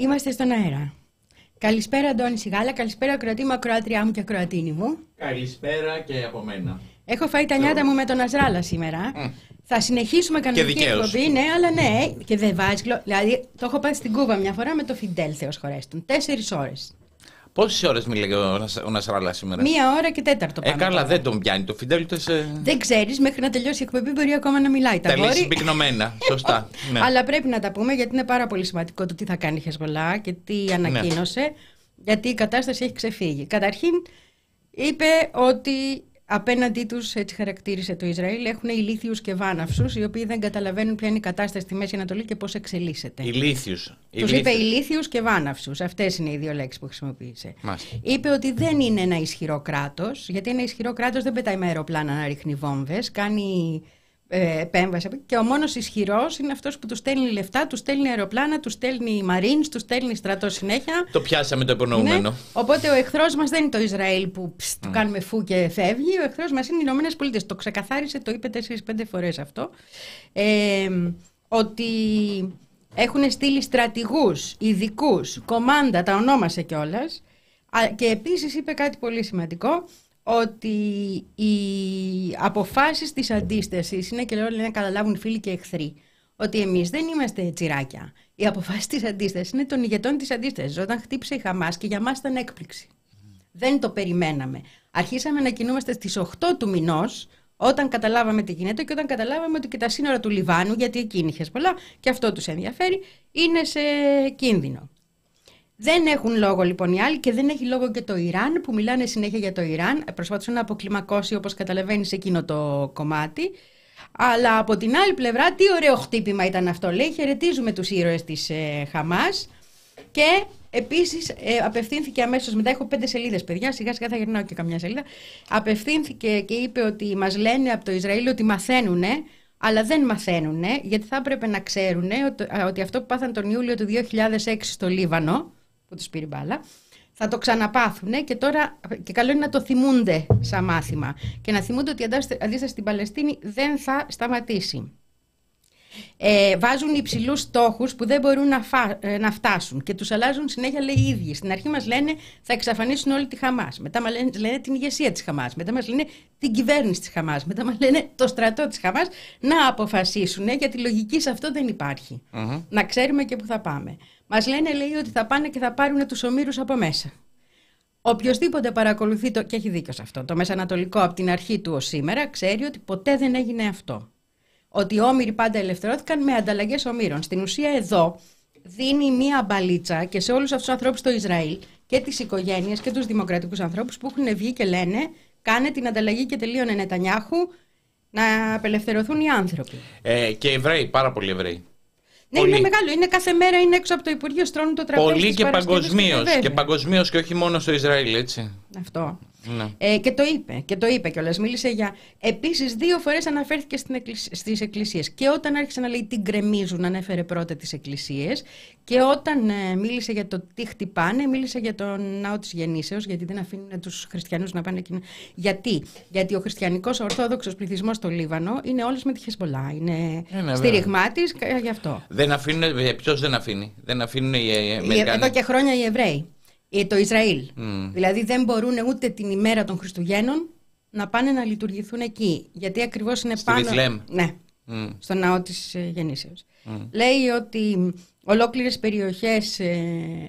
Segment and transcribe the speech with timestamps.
[0.00, 0.92] Είμαστε στον αέρα.
[1.58, 4.98] Καλησπέρα Αντώνη Σιγάλα, καλησπέρα ακροατή μου, ακροατριά μου και ακροατίνη μου.
[5.16, 6.80] Καλησπέρα και από μένα.
[7.04, 9.12] Έχω φάει τα νιάτα μου με τον Αζράλα σήμερα.
[9.64, 11.14] Θα συνεχίσουμε κανονική δικαίως.
[11.14, 12.82] εκπομπή, ναι, αλλά ναι, και δεν βάζει.
[12.84, 16.02] γλω- Δηλαδή, το έχω πάει στην Κούβα μια φορά με το Φιντέλ, Θεός χωρέστον.
[16.06, 16.94] Τέσσερις ώρες.
[17.52, 20.82] Πόσες ώρες μίλαγε ο, Νασα- ο Νασράλα σήμερα; Μία ώρα και τέταρτο ε, πάμε.
[20.82, 21.06] καλά, τώρα.
[21.06, 22.50] δεν τον πιάνει το Φιντέλ, ούτε σε.
[22.62, 25.00] Δεν ξέρεις, μέχρι να τελειώσει η εκπομπή μπορεί ακόμα να μιλάει.
[25.00, 25.36] Τα Τα λέει γόρι.
[25.38, 26.14] συμπυκνωμένα.
[26.30, 26.68] Σωστά.
[26.92, 27.00] ναι.
[27.02, 29.60] Αλλά πρέπει να τα πούμε γιατί είναι πάρα πολύ σημαντικό το τι θα κάνει η
[29.60, 31.52] Χεσμολά και τι ανακοίνωσε.
[32.04, 33.46] Γιατί η κατάσταση έχει ξεφύγει.
[33.46, 33.92] Καταρχήν,
[34.70, 40.40] είπε ότι απέναντί τους, έτσι χαρακτήρισε το Ισραήλ, έχουν ηλίθιους και βάναυσους, οι οποίοι δεν
[40.40, 43.22] καταλαβαίνουν ποια είναι η κατάσταση στη Μέση Ανατολή και πώς εξελίσσεται.
[43.22, 43.94] Ηλίθιους.
[44.10, 45.80] Τους είπε ηλίθιους και βάναυσους.
[45.80, 47.54] Αυτές είναι οι δύο λέξεις που χρησιμοποίησε.
[47.60, 47.96] Μάλιστα.
[48.02, 52.14] Είπε ότι δεν είναι ένα ισχυρό κράτος, γιατί ένα ισχυρό κράτος δεν πετάει με αεροπλάνα
[52.14, 53.82] να ρίχνει βόμβες, κάνει
[54.32, 55.08] ε, επέμβαση.
[55.26, 59.22] Και ο μόνος ισχυρός είναι αυτός που τους στέλνει λεφτά, τους στέλνει αεροπλάνα, τους στέλνει
[59.22, 61.08] μαρίνς, τους στέλνει στρατός συνέχεια.
[61.12, 62.30] Το πιάσαμε το υπονοούμενο.
[62.30, 62.36] Ναι.
[62.52, 66.18] Οπότε ο εχθρός μας δεν είναι το Ισραήλ που ψ, του κάνουμε φου και φεύγει.
[66.20, 67.46] Ο εχθρός μας είναι οι Ηνωμένες Πολιτείες.
[67.46, 69.70] Το ξεκαθάρισε, το είπε 4-5 φορές αυτό.
[70.32, 70.88] Ε,
[71.48, 71.84] ότι
[72.94, 77.22] έχουν στείλει στρατηγούς, ειδικούς, κομμάντα, τα ονόμασε κιόλας.
[77.94, 79.84] Και επίσης είπε κάτι πολύ σημαντικό,
[80.22, 80.68] ότι
[81.34, 81.50] οι
[82.38, 85.94] αποφάσεις της αντίστασης είναι και λέω να καταλάβουν φίλοι και εχθροί
[86.36, 88.12] ότι εμείς δεν είμαστε τσιράκια.
[88.34, 90.78] Οι αποφάσεις της αντίστασης είναι των ηγετών της αντίστασης.
[90.78, 92.88] Όταν χτύπησε η Χαμάς και για μας ήταν έκπληξη.
[93.52, 94.60] Δεν το περιμέναμε.
[94.90, 99.68] Αρχίσαμε να κινούμαστε στις 8 του μηνός όταν καταλάβαμε τι γίνεται και όταν καταλάβαμε ότι
[99.68, 103.80] και τα σύνορα του Λιβάνου, γιατί εκείνη είχε πολλά και αυτό τους ενδιαφέρει, είναι σε
[104.36, 104.88] κίνδυνο.
[105.82, 109.06] Δεν έχουν λόγο λοιπόν οι άλλοι και δεν έχει λόγο και το Ιράν που μιλάνε
[109.06, 110.04] συνέχεια για το Ιράν.
[110.14, 113.50] Προσπαθούν να αποκλιμακώσει όπως καταλαβαίνεις εκείνο το κομμάτι.
[114.12, 116.90] Αλλά από την άλλη πλευρά τι ωραίο χτύπημα ήταν αυτό.
[116.90, 119.48] Λέει χαιρετίζουμε τους ήρωες της ε, Χαμάς
[120.10, 124.54] και επίσης ε, απευθύνθηκε αμέσως μετά, έχω πέντε σελίδες παιδιά, σιγά σιγά θα γυρνάω και
[124.54, 125.02] καμιά σελίδα.
[125.48, 129.22] Απευθύνθηκε και είπε ότι μας λένε από το Ισραήλ ότι μαθαίνουνε
[129.58, 133.74] αλλά δεν μαθαίνουν γιατί θα έπρεπε να ξέρουν ότι, ότι αυτό που πάθαν τον Ιούλιο
[133.74, 133.86] του
[134.44, 135.52] 2006 στο Λίβανο
[135.90, 136.60] που τους πήρε μπάλα,
[137.12, 141.60] θα το ξαναπάθουν και τώρα και καλό είναι να το θυμούνται σαν μάθημα και να
[141.60, 142.08] θυμούνται ότι η
[142.40, 144.92] αντίσταση στην Παλαιστίνη δεν θα σταματήσει.
[146.16, 148.98] Ε, βάζουν υψηλούς στόχους που δεν μπορούν να, φα...
[149.00, 151.34] ε, να φτάσουν και τους αλλάζουν συνέχεια λέει οι ίδιοι.
[151.34, 153.78] Στην αρχή μας λένε θα εξαφανίσουν όλη τη Χαμάς.
[153.78, 155.54] Μετά μας λένε, λένε την ηγεσία της Χαμάς.
[155.54, 156.06] Μετά μας λένε
[156.38, 157.44] την κυβέρνηση της Χαμάς.
[157.44, 159.08] Μετά μας λένε το στρατό της Χαμάς
[159.40, 162.22] να αποφασίσουν γιατί λογική σε αυτό δεν υπάρχει.
[162.32, 162.62] Mm-hmm.
[162.68, 163.96] Να ξέρουμε και που θα πάμε.
[164.32, 167.12] Μας λένε λέει ότι θα πάνε και θα πάρουν τους ομήρους από μέσα.
[168.00, 171.86] Οποιοδήποτε παρακολουθεί το, και έχει δίκιο σε αυτό, το Μεσανατολικό από την αρχή του ως
[171.86, 174.10] σήμερα, ξέρει ότι ποτέ δεν έγινε αυτό
[174.68, 177.22] ότι οι όμοιροι πάντα ελευθερώθηκαν με ανταλλαγές ομήρων.
[177.22, 178.20] Στην ουσία εδώ
[178.62, 182.92] δίνει μία μπαλίτσα και σε όλους αυτούς τους ανθρώπους στο Ισραήλ και τις οικογένειες και
[182.92, 185.10] τους δημοκρατικούς ανθρώπους που έχουν βγει και λένε
[185.42, 187.36] κάνε την ανταλλαγή και τελείωνε Νετανιάχου
[188.10, 189.76] να απελευθερωθούν οι άνθρωποι.
[190.02, 191.64] Ε, και Εβραίοι, πάρα πολλοί Εβραίοι.
[192.32, 192.50] Ναι, Πολύ.
[192.50, 192.92] είναι μεγάλο.
[192.92, 195.08] Είναι κάθε μέρα είναι έξω από το Υπουργείο Στρώνουν το τραπέζι.
[195.12, 196.18] Πολύ της και Παρασκευής παγκοσμίως.
[196.22, 196.38] βέβαια.
[196.38, 198.50] Και παγκοσμίως και όχι μόνο στο Ισραήλ, έτσι.
[198.80, 199.18] Αυτό.
[199.44, 199.64] Ναι.
[199.78, 201.38] Ε, και το είπε, και το είπε κιόλας.
[201.38, 201.96] Μίλησε για...
[202.20, 204.28] Επίσης δύο φορές αναφέρθηκε στην εκκλησ...
[204.32, 205.10] στις εκκλησίες.
[205.10, 208.42] Και όταν άρχισε να λέει τι γκρεμίζουν, ανέφερε πρώτα τις εκκλησίες.
[208.84, 213.24] Και όταν ε, μίλησε για το τι χτυπάνε, μίλησε για τον ναό της γεννήσεως, γιατί
[213.24, 215.00] δεν αφήνουν τους χριστιανούς να πάνε εκεί.
[215.34, 219.72] Γιατί, γιατί ο χριστιανικός ορθόδοξος πληθυσμός στο Λίβανο είναι όλος με τη Χεσμολά.
[219.76, 222.02] Είναι Ε, ναι, στήριγμά της γι' αυτό.
[222.08, 222.96] Δεν αφήνουν.
[222.96, 225.10] Ποιος δεν αφήνει; Δεν αφήνουν οι ε, Οι- Αμερικάνοι.
[225.24, 226.26] Εδώ και χρόνια οι Εβραίοι.
[226.70, 227.48] Ε, Το Ισραήλ.
[227.54, 227.90] Μμ.
[227.92, 230.48] Δηλαδή δεν μπορούν ούτε την ημέρα των Χριστουγέννων
[230.90, 232.46] να πάνε να λειτουργηθούν εκεί.
[232.52, 233.58] Γιατί ακριβώς είναι Στη πάνω...
[233.60, 233.98] Βιθλέμ.
[234.10, 234.34] Ναι,
[234.64, 234.86] Μμ.
[234.98, 236.44] στο ναό της ε, Γεννήσεως.
[236.92, 237.94] Λέει ότι
[238.24, 239.80] ολόκληρες περιοχές ε,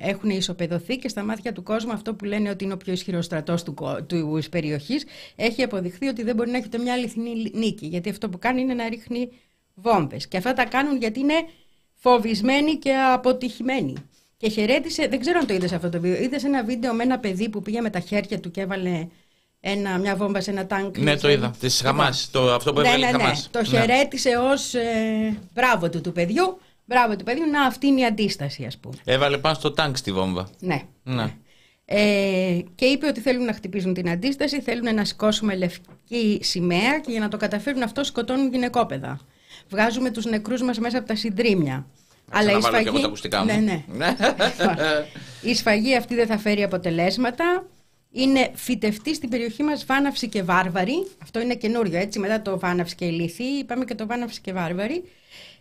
[0.02, 3.26] έχουν ισοπεδωθεί και στα μάτια του κόσμου αυτό που λένε ότι είναι ο πιο ισχυρός
[3.26, 5.06] στρατός του, κο- του της περιοχής
[5.36, 7.86] έχει αποδειχθεί ότι δεν μπορεί να έχει ούτε μια αληθινή νίκη.
[7.86, 9.30] Γιατί αυτό που κάνει είναι να ρίχνει
[9.74, 10.28] βόμβες.
[10.28, 11.44] Και αυτά τα κάνουν γιατί είναι
[11.94, 13.94] φοβισμένοι και αποτυχημένοι.
[14.42, 16.22] Και χαιρέτησε, δεν ξέρω αν το είδες αυτό το βίντεο.
[16.22, 19.08] Είδες ένα βίντεο με ένα παιδί που πήγε με τα χέρια του και έβαλε
[19.60, 20.98] ένα, μια βόμβα σε ένα τάγκ.
[20.98, 21.54] Ναι, το είδα.
[21.60, 22.30] Της Χαμάς.
[22.32, 23.24] Το, αυτό που Ναι, έβγαλε ναι, η ναι.
[23.24, 23.50] Χαμάς.
[23.52, 23.66] Το Ναι.
[23.68, 26.60] χαιρέτησε ως ε, μπράβο του του παιδιού.
[26.86, 28.96] Μπράβο του παιδιού, να αυτή είναι η αντίσταση, ας πούμε.
[29.04, 30.50] Έβαλε πάνω στο τάγκ στη βόμβα.
[30.60, 30.82] Ναι.
[31.04, 31.34] Ναι.
[31.86, 37.12] Ε, και είπε ότι θέλουν να χτυπήσουν την αντίσταση, θέλουν να σηκώσουμε λευκή σημαία και
[37.12, 39.20] για να το καταφέρουν αυτό σκοτώνουν γυναικόπαιδα.
[39.70, 41.86] Βγάζουμε τους νεκρούς μας μέσα από τα συντρίμια.
[42.34, 43.46] Να βάλω και εγώ τα ακουστικά μου.
[43.46, 44.16] Ναι, ναι.
[45.52, 47.68] η σφαγή αυτή δεν θα φέρει αποτελέσματα.
[48.12, 51.08] Είναι φυτευτή στην περιοχή μας βάναυση και βάρβαρη.
[51.24, 52.20] Αυτό είναι καινούριο, έτσι.
[52.20, 55.04] Μετά το βάναυση και ηλίθιοι, είπαμε και το βάναυση και βάρβαρη.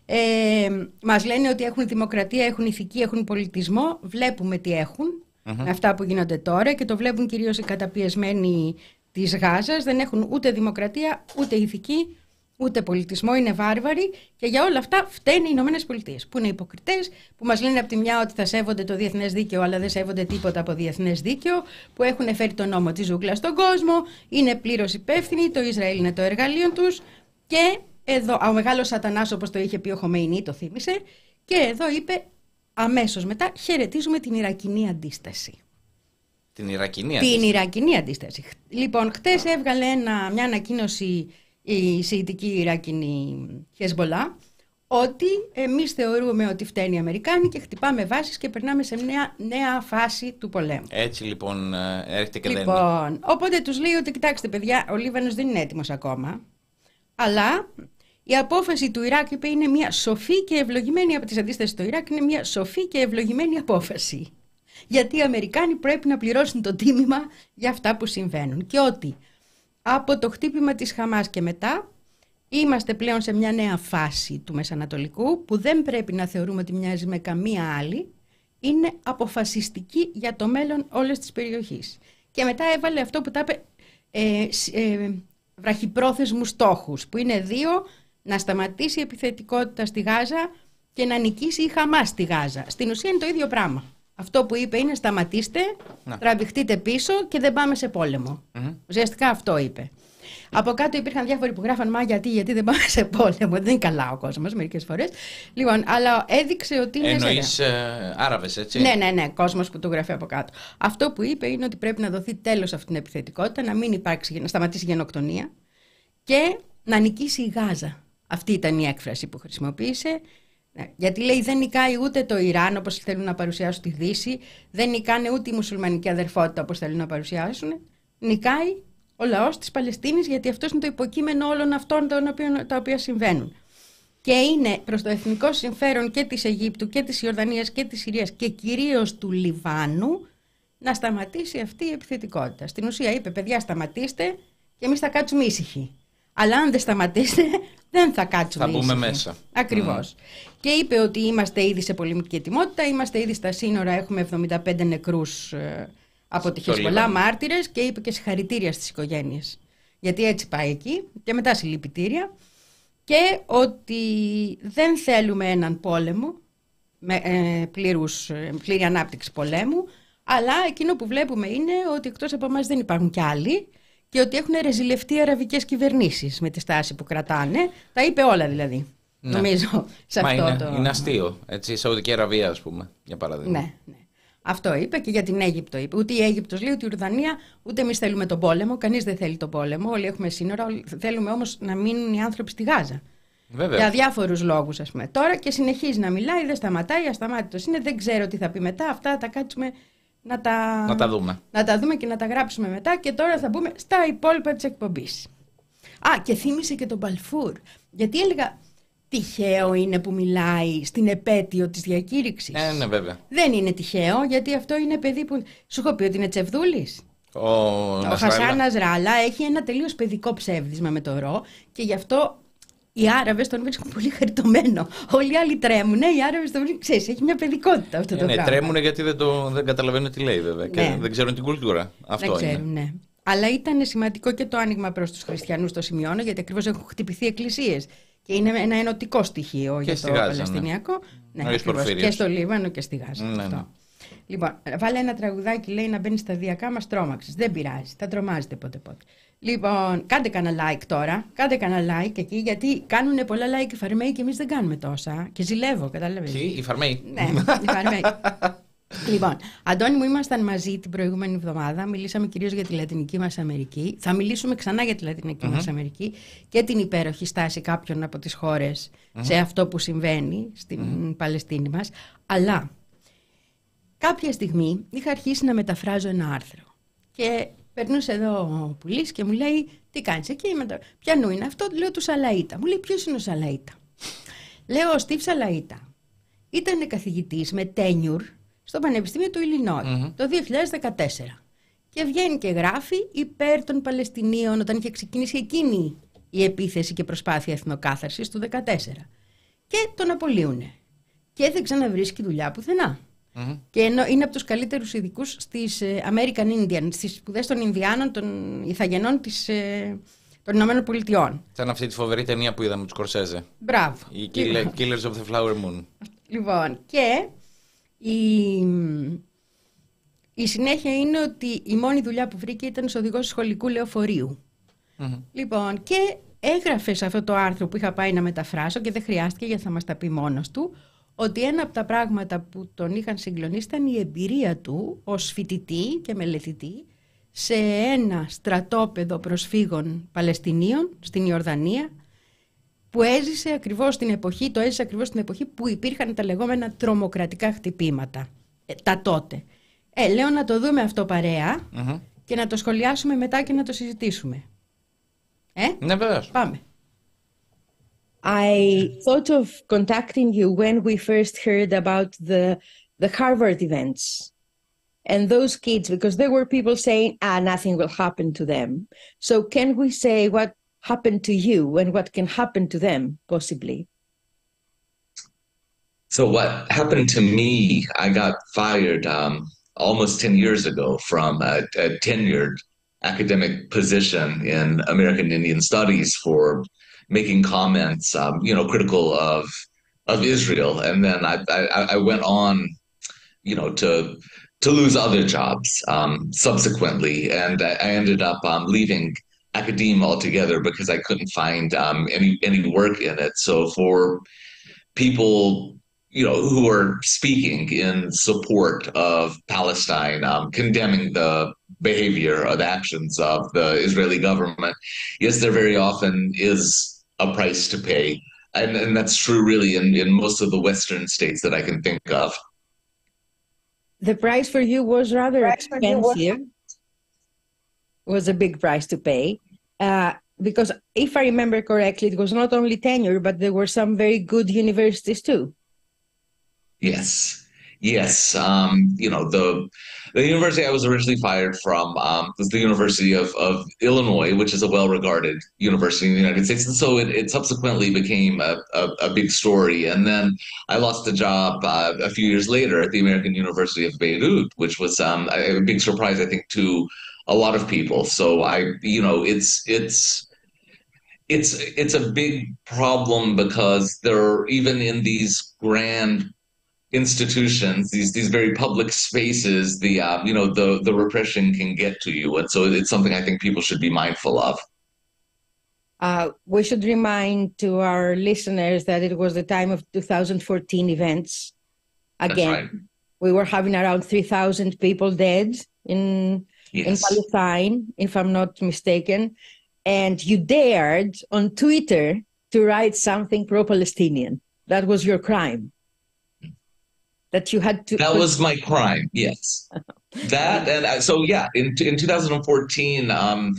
[0.06, 0.68] Ε,
[1.02, 3.98] μας λένε ότι έχουν δημοκρατία, έχουν ηθική, έχουν πολιτισμό.
[4.00, 5.06] Βλέπουμε τι εχουν
[5.42, 8.74] με αυτά που γίνονται τώρα και το βλέπουν κυρίως οι καταπιεσμένοι
[9.12, 9.84] της Γάζας.
[9.84, 12.16] Δεν έχουν ούτε δημοκρατία, ούτε ηθική,
[12.60, 16.26] ούτε πολιτισμό, είναι βάρβαροι και για όλα αυτά φταίνουν οι Ηνωμένες Πολιτείες.
[16.26, 19.62] Που είναι υποκριτές, που μας λένε από τη μια ότι θα σέβονται το διεθνές δίκαιο,
[19.62, 21.62] αλλά δεν σέβονται τίποτα από διεθνές δίκαιο,
[21.94, 23.92] που έχουν φέρει τον νόμο της ζούγκλας στον κόσμο,
[24.28, 27.00] είναι πλήρως υπεύθυνοι, το Ισραήλ είναι το εργαλείο τους
[27.46, 31.00] και εδώ, ο μεγάλος Σατανάς, όπως το είχε πει ο Χομεϊνή, το θύμισε,
[31.44, 32.24] και εδώ είπε
[32.74, 35.52] αμέσως μετά χαιρετίζουμε την Ιρακινή αντίσταση.
[36.52, 37.38] Την Ιρακινή αντίσταση.
[37.38, 38.44] Την Ιρακινή αντίσταση.
[38.68, 41.34] Λοιπόν, χτες έβγαλε ένα, μια ανακοίνωση
[41.72, 43.46] η Σιητική Ιράκινη
[43.76, 44.36] Χεσμολά
[44.86, 49.80] ότι εμείς θεωρούμε ότι φταίνει οι Αμερικάνοι και χτυπάμε βάσεις και περνάμε σε μια νέα
[49.80, 50.86] φάση του πολέμου.
[50.88, 55.48] Έτσι λοιπόν ε, έρχεται και λοιπόν, Οπότε τους λέει ότι κοιτάξτε παιδιά, ο Λίβανος δεν
[55.48, 56.40] είναι έτοιμος ακόμα,
[57.14, 57.68] αλλά
[58.22, 62.10] η απόφαση του Ιράκ είπε είναι μια σοφή και ευλογημένη από τις αντίστασεις του Ιράκ,
[62.10, 64.32] είναι μια σοφή και ευλογημένη απόφαση.
[64.86, 67.18] Γιατί οι Αμερικάνοι πρέπει να πληρώσουν το τίμημα
[67.54, 68.66] για αυτά που συμβαίνουν.
[68.66, 69.16] Και ότι
[69.82, 71.92] από το χτύπημα της Χαμάς και μετά
[72.48, 77.06] είμαστε πλέον σε μια νέα φάση του Μεσανατολικού που δεν πρέπει να θεωρούμε ότι μοιάζει
[77.06, 78.14] με καμία άλλη
[78.60, 81.98] είναι αποφασιστική για το μέλλον όλες τις περιοχής.
[82.30, 83.62] Και μετά έβαλε αυτό που τα είπε
[84.10, 85.10] ε, ε,
[85.54, 87.70] βραχυπρόθεσμους στόχους που είναι δύο
[88.22, 90.50] να σταματήσει η επιθετικότητα στη Γάζα
[90.92, 92.64] και να νικήσει η Χαμάς στη Γάζα.
[92.68, 93.84] Στην ουσία είναι το ίδιο πράγμα.
[94.20, 95.60] Αυτό που είπε είναι σταματήστε,
[96.04, 96.18] να.
[96.18, 98.42] τραβηχτείτε πίσω και δεν πάμε σε πόλεμο.
[98.54, 98.74] Mm-hmm.
[98.88, 99.90] Ουσιαστικά αυτό είπε.
[100.52, 103.56] Από κάτω υπήρχαν διάφοροι που γράφαν Μα γιατί, γιατί δεν πάμε σε πόλεμο.
[103.56, 105.10] Δεν είναι καλά ο κόσμος μερικές φορές.
[105.52, 107.08] Λοιπόν, αλλά έδειξε ότι είναι.
[107.08, 110.52] Εννοείς ε, Άραβες, έτσι; Ναι, ναι, ναι, κόσμος που το γράφει από κάτω.
[110.78, 114.38] Αυτό που είπε είναι ότι πρέπει να δοθεί τέλος αυτή την επιθετικότητα, να μην υπάρξει,
[114.40, 115.50] να σταματήσει η γενοκτονία
[116.22, 118.02] και να νικήσει η Γάζα.
[118.26, 120.20] Αυτή ήταν η έκφραση που χρησιμοποίησε.
[120.72, 124.40] Ναι, γιατί λέει δεν νικάει ούτε το Ιράν όπως θέλουν να παρουσιάσουν τη Δύση,
[124.70, 127.80] δεν νικάνε ούτε η μουσουλμανική αδερφότητα όπως θέλουν να παρουσιάσουν.
[128.18, 128.76] Νικάει
[129.16, 132.08] ο λαός της Παλαιστίνης γιατί αυτός είναι το υποκείμενο όλων αυτών
[132.66, 133.54] τα οποία συμβαίνουν.
[134.20, 138.30] Και είναι προς το εθνικό συμφέρον και της Αιγύπτου και της Ιορδανίας και της Συρίας
[138.30, 140.26] και κυρίως του Λιβάνου
[140.78, 142.66] να σταματήσει αυτή η επιθετικότητα.
[142.66, 144.38] Στην ουσία είπε παιδιά σταματήστε
[144.78, 145.94] και εμείς θα κάτσουμε ήσυχοι.
[146.40, 147.42] Αλλά αν δεν σταματήσετε,
[147.90, 148.64] δεν θα κάτσουμε.
[148.64, 149.36] Θα μπούμε μέσα.
[149.52, 150.14] Ακριβώς.
[150.60, 155.52] Και είπε ότι είμαστε ήδη σε πολεμική ετοιμότητα, είμαστε ήδη στα σύνορα, έχουμε 75 νεκρούς
[155.52, 155.90] ε,
[156.28, 159.58] από τη Χεσμολά, μάρτυρες και είπε και συγχαρητήρια στις οικογένειες.
[159.98, 162.34] Γιατί έτσι πάει εκεί και μετά συλληπιτήρια.
[163.04, 164.02] Και ότι
[164.62, 166.34] δεν θέλουμε έναν πόλεμο
[166.98, 169.84] με ε, πλήρους, ε, πλήρη ανάπτυξη πολέμου,
[170.24, 173.68] αλλά εκείνο που βλέπουμε είναι ότι εκτός από εμάς δεν υπάρχουν κι άλλοι
[174.10, 177.70] και ότι έχουν ρεζιλευτεί οι αραβικές κυβερνήσεις με τη στάση που κρατάνε.
[177.92, 178.86] Τα είπε όλα δηλαδή.
[179.20, 179.36] Ναι.
[179.36, 180.74] Νομίζω σε αυτό είναι, το.
[180.76, 181.38] Είναι αστείο.
[181.46, 183.60] Έτσι, η Σαουδική Αραβία, ας πούμε, για παράδειγμα.
[183.60, 183.94] Ναι, ναι.
[184.42, 185.96] Αυτό είπε και για την Αίγυπτο είπε.
[185.96, 188.78] Ούτε η Αίγυπτος λέει, ούτε η Ουρδανία, ούτε εμείς θέλουμε τον πόλεμο.
[188.78, 189.90] Κανείς δεν θέλει τον πόλεμο.
[189.90, 190.66] Όλοι έχουμε σύνορα.
[190.98, 193.02] Θέλουμε όμως να μείνουν οι άνθρωποι στη Γάζα.
[193.48, 193.78] Βέβαια.
[193.78, 195.06] Για διάφορους λόγους, ας πούμε.
[195.06, 197.80] Τώρα και συνεχίζει να μιλάει, δεν σταματάει, ασταμάτητος είναι.
[197.80, 198.88] Δεν ξέρω τι θα πει μετά.
[198.88, 199.72] Αυτά τα κάτσουμε
[200.22, 201.40] να τα, να τα δούμε.
[201.50, 204.64] Να τα δούμε και να τα γράψουμε μετά και τώρα θα μπούμε στα υπόλοιπα της
[204.64, 205.26] εκπομπής.
[206.00, 207.52] Α, και θύμισε και τον Μπαλφούρ.
[207.90, 208.58] Γιατί έλεγα
[209.08, 212.54] τυχαίο είναι που μιλάει στην επέτειο της διακήρυξης.
[212.54, 213.18] Ε, ναι, βέβαια.
[213.28, 215.42] Δεν είναι τυχαίο, γιατί αυτό είναι παιδί που...
[215.66, 217.00] Σου έχω πει ότι είναι τσεβδούλης.
[217.34, 217.48] Ο,
[217.98, 222.38] ο Χασάν Ναζράλα έχει ένα τελείως παιδικό ψεύδισμα με το ρο και γι' αυτό
[222.92, 224.88] οι Άραβες τον βρίσκουν πολύ χαριτωμένο.
[225.10, 226.00] Όλοι οι άλλοι τρέμουν.
[226.00, 226.80] Οι Άραβες τον βρίσκουν.
[226.80, 228.50] Ξέρεις, έχει μια παιδικότητα αυτό το ναι, πράγμα.
[228.50, 230.68] Ναι, τρέμουν γιατί δεν, το, δεν καταλαβαίνουν τι λέει βέβαια.
[230.68, 230.96] Και ναι.
[231.00, 231.92] δεν ξέρουν την κουλτούρα.
[232.06, 232.80] Αυτό δεν ξέρουν, είναι.
[232.80, 232.92] ναι.
[233.22, 237.26] Αλλά ήταν σημαντικό και το άνοιγμα προς τους χριστιανούς, το σημειώνω, γιατί ακριβώς έχουν χτυπηθεί
[237.26, 237.86] εκκλησίες.
[238.22, 241.00] Και είναι ένα ενωτικό στοιχείο και για το Γάζα, Παλαιστινιακό.
[241.32, 243.24] Ναι, ναι ακριβώς, και στο Λίβανο και στη Γάζα.
[243.24, 243.56] Ναι, αυτό.
[243.56, 243.62] Ναι.
[244.26, 247.32] Λοιπόν, βάλε ένα τραγουδάκι, λέει να μπαίνεις σταδιακά, μα τρόμαξε.
[247.36, 249.04] Δεν πειράζει, θα τρομάζετε πότε πότε.
[249.42, 251.26] Λοιπόν, κάντε κανένα like τώρα.
[251.32, 255.28] Κάντε κανένα like εκεί, γιατί κάνουν πολλά like οι φαρμαίοι και εμείς δεν κάνουμε τόσα.
[255.32, 256.32] Και ζηλεύω, κατάλαβες.
[256.32, 257.02] Τι, οι φαρμαίοι.
[257.12, 257.28] Ναι,
[257.62, 258.02] οι φαρμαίοι.
[259.10, 261.86] λοιπόν, Αντώνη μου, ήμασταν μαζί την προηγούμενη εβδομάδα.
[261.86, 263.96] Μιλήσαμε κυρίως για τη Λατινική μας Αμερική.
[264.00, 265.54] Θα μιλήσουμε ξανά για τη Λατινική mm-hmm.
[265.54, 266.14] μας Αμερική
[266.48, 269.20] και την υπέροχη στάση κάποιων από τις χώρες mm-hmm.
[269.22, 271.16] σε αυτό που συμβαίνει στην mm-hmm.
[271.16, 271.90] Παλαιστίνη μας.
[272.26, 272.70] Αλλά
[273.98, 276.62] κάποια στιγμή είχα αρχίσει να μεταφράζω ένα άρθρο.
[277.10, 277.48] Και
[277.80, 280.78] Περνούσε εδώ ο πουλής και μου λέει: Τι κάνεις εκεί, με το...
[280.98, 282.56] Πιανού είναι αυτό, λέω του Σαλαΐτα.
[282.58, 283.72] Μου λέει: Ποιος είναι ο Σαλαΐτα;
[284.66, 285.76] Λέω: Ο Στίβ Σαλαΐτα.
[286.50, 288.22] Ήταν καθηγητής με τένιουρ
[288.64, 290.28] στο Πανεπιστήμιο του ιλινοι το
[290.80, 290.92] 2014.
[291.88, 295.96] Και βγαίνει και γράφει υπέρ των Παλαιστινίων όταν είχε ξεκινήσει εκείνη
[296.30, 298.48] η επίθεση και προσπάθεια εθνοκάθαρσης του 2014.
[299.66, 300.62] και τον απολύουν.
[301.32, 302.98] Και δεν ξαναβρίσκει δουλειά πουθενά.
[303.40, 303.58] Mm-hmm.
[303.70, 308.12] Και ενώ είναι από τους καλύτερους ειδικούς στις ε, American Indian, στις σπουδές των Ινδιάνων,
[308.12, 309.98] των Ιθαγενών της, ε,
[310.42, 311.44] των Ηνωμένων Πολιτειών.
[311.52, 313.44] Σαν αυτή τη φοβερή ταινία που είδαμε τους Κορσέζε.
[313.58, 313.98] Μπράβο.
[314.10, 314.30] Οι
[314.76, 315.84] Killers of the Flower Moon.
[316.26, 317.28] Λοιπόν, και
[317.98, 318.56] η,
[320.34, 324.38] η συνέχεια είναι ότι η μόνη δουλειά που βρήκε ήταν ως οδηγός σχολικού λεωφορείου.
[324.98, 325.20] Mm-hmm.
[325.32, 329.46] Λοιπόν, και έγραφες σε αυτό το άρθρο που είχα πάει να μεταφράσω και δεν χρειάστηκε
[329.46, 330.74] γιατί θα μας τα πει μόνος του,
[331.22, 336.00] ότι ένα από τα πράγματα που τον είχαν συγκλονίσει ήταν η εμπειρία του ως φοιτητή
[336.02, 336.86] και μελετητή
[337.30, 337.54] σε
[337.94, 341.90] ένα στρατόπεδο προσφύγων Παλαιστινίων στην Ιορδανία
[342.90, 347.52] που έζησε ακριβώς την εποχή, το έζησε ακριβώς την εποχή που υπήρχαν τα λεγόμενα τρομοκρατικά
[347.52, 348.28] χτυπήματα,
[348.66, 349.44] ε, τα τότε.
[349.90, 351.06] Ε, λέω να το δούμε αυτό
[352.24, 354.42] και να το σχολιάσουμε μετά και να το συζητήσουμε.
[355.52, 356.24] Ε, ναι, βέβαια.
[356.32, 356.60] Πάμε.
[358.22, 362.58] I thought of contacting you when we first heard about the
[362.98, 364.32] the Harvard events
[365.06, 368.88] and those kids because there were people saying ah nothing will happen to them.
[369.18, 373.88] So can we say what happened to you and what can happen to them possibly?
[376.08, 377.86] So what happened to me?
[377.96, 379.46] I got fired um,
[379.76, 382.56] almost ten years ago from a, a tenured
[383.02, 386.64] academic position in American Indian Studies for
[387.10, 389.48] making comments, um, you know, critical of
[390.06, 392.68] of Israel, and then I, I, I went on,
[393.42, 394.16] you know, to
[394.62, 399.14] to lose other jobs um, subsequently, and I, ended up um, leaving
[399.54, 403.32] academia altogether because I couldn't find um, any any work in it.
[403.36, 404.20] So for
[404.94, 405.76] people
[406.10, 411.52] you know, who are speaking in support of Palestine, um, condemning the
[411.82, 414.74] behavior or the actions of the Israeli government.
[415.20, 416.89] Yes, there very often is
[417.20, 418.22] a price to pay.
[418.54, 421.82] And, and that's true really in, in most of the Western states that I can
[421.82, 422.34] think of.
[424.00, 426.00] The price for you was rather expensive.
[426.00, 426.18] Was...
[428.06, 428.28] was...
[428.28, 429.38] a big price to pay.
[429.78, 433.96] Uh, because if I remember correctly, it was not only tenure, but there were some
[433.96, 435.54] very good universities too.
[436.80, 437.39] Yes.
[437.80, 439.66] Yes, um, you know the
[440.12, 444.52] the university I was originally fired from um, was the University of, of Illinois, which
[444.52, 448.58] is a well-regarded university in the United States, and so it, it subsequently became a,
[448.74, 449.86] a, a, big story.
[449.86, 450.36] And then
[450.68, 454.52] I lost a job uh, a few years later at the American University of Beirut,
[454.56, 456.86] which was um, a, a big surprise, I think, to
[457.28, 458.04] a lot of people.
[458.04, 460.26] So I, you know, it's it's
[461.30, 466.34] it's it's a big problem because there are even in these grand
[466.92, 472.00] institutions, these these very public spaces, the uh, you know the the repression can get
[472.02, 474.58] to you, and so it's something I think people should be mindful of.
[476.00, 481.52] Uh, we should remind to our listeners that it was the time of 2014 events.
[482.18, 482.70] Again, right.
[483.20, 486.86] we were having around 3,000 people dead in yes.
[486.86, 489.36] in Palestine, if I'm not mistaken,
[489.84, 494.40] and you dared on Twitter to write something pro-Palestinian.
[494.66, 495.72] That was your crime
[497.32, 499.68] that you had to that was my crime yes.
[500.26, 503.56] That and I, so yeah in in 2014 um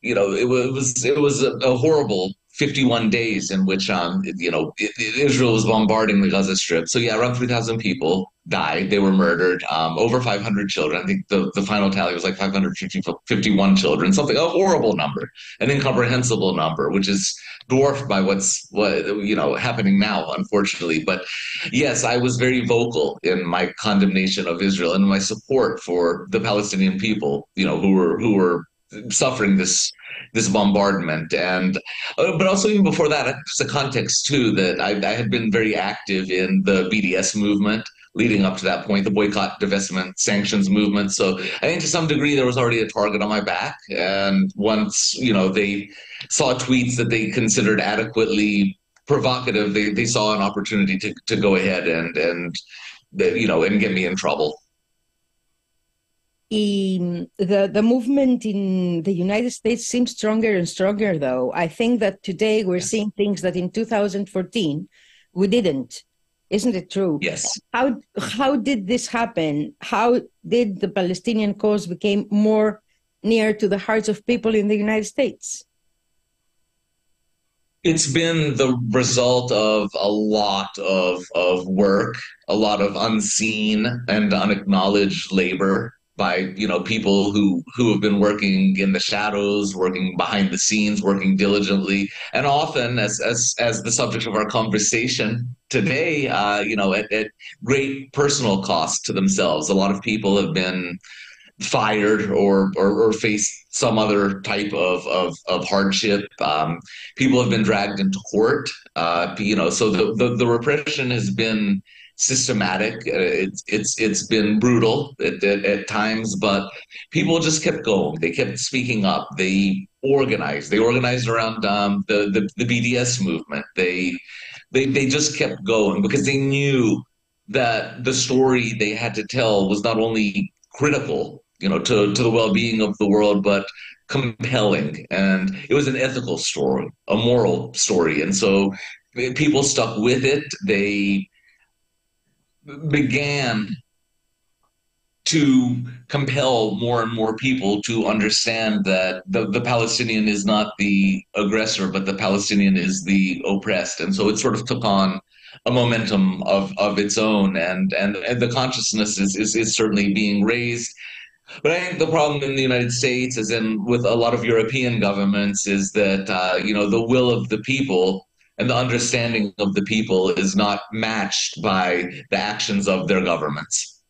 [0.00, 4.50] you know it was it was a, a horrible 51 days in which um you
[4.50, 6.88] know Israel was bombarding the Gaza Strip.
[6.88, 8.90] So yeah, around 3,000 people died.
[8.90, 9.64] They were murdered.
[9.70, 11.00] Um, over 500 children.
[11.00, 14.12] I think the, the final tally was like 551 children.
[14.12, 15.30] Something a horrible number,
[15.60, 21.04] an incomprehensible number, which is dwarfed by what's what you know happening now, unfortunately.
[21.04, 21.24] But
[21.72, 26.40] yes, I was very vocal in my condemnation of Israel and my support for the
[26.40, 27.48] Palestinian people.
[27.54, 28.64] You know who were who were
[29.08, 29.92] suffering this
[30.32, 31.32] this bombardment.
[31.32, 31.76] And
[32.18, 35.50] uh, but also even before that it's a context too that I, I, had been
[35.50, 40.68] very active in the bds movement leading up to that point the boycott divestment sanctions
[40.68, 41.12] movement.
[41.12, 43.78] So i think to some degree there was already a target on my back.
[43.90, 45.90] And once you know they
[46.30, 51.56] saw tweets that they considered adequately provocative they, they saw an opportunity to, to go
[51.56, 52.54] ahead and and
[53.18, 54.61] you know and get me in trouble
[56.52, 61.16] Um, the the movement in the United States seems stronger and stronger.
[61.16, 64.86] Though I think that today we're seeing things that in 2014
[65.32, 66.04] we didn't.
[66.50, 67.18] Isn't it true?
[67.22, 67.58] Yes.
[67.72, 69.74] How how did this happen?
[69.80, 72.82] How did the Palestinian cause become more
[73.22, 75.64] near to the hearts of people in the United States?
[77.82, 82.16] It's been the result of a lot of, of work,
[82.46, 88.20] a lot of unseen and unacknowledged labor by you know people who who have been
[88.20, 92.10] working in the shadows working behind the scenes working diligently.
[92.32, 97.10] And often as as as the subject of our conversation today uh, you know at,
[97.12, 97.28] at
[97.64, 99.68] great personal cost to themselves.
[99.68, 100.98] A lot of people have been
[101.60, 106.26] fired or or, or faced some other type of of, of hardship.
[106.40, 106.78] Um,
[107.16, 108.68] people have been dragged into court.
[108.96, 111.82] Uh, you know so the, the the repression has been
[112.16, 112.94] systematic.
[113.06, 116.70] Uh, it's it's it's been brutal at, at, at, times, but
[117.10, 118.16] people just kept going.
[118.20, 119.28] They kept speaking up.
[119.36, 120.70] They organized.
[120.70, 123.64] They organized around um, the, the the BDS movement.
[123.76, 124.16] They
[124.70, 127.02] they they just kept going because they knew
[127.48, 132.22] that the story they had to tell was not only critical, you know, to to
[132.22, 133.66] the well being of the world, but
[134.08, 138.70] compelling and it was an ethical story a moral story and so
[139.34, 141.26] people stuck with it they
[142.88, 143.76] began
[145.24, 151.24] to compel more and more people to understand that the, the Palestinian is not the
[151.36, 154.00] aggressor, but the Palestinian is the oppressed.
[154.00, 155.20] And so it sort of took on
[155.66, 160.12] a momentum of, of its own and, and, and the consciousness is, is, is certainly
[160.12, 160.92] being raised.
[161.62, 164.44] But I think the problem in the United States, as in with a lot of
[164.44, 168.26] European governments, is that uh, you know the will of the people
[168.62, 174.04] and the understanding of the people is not matched by the actions of their governments.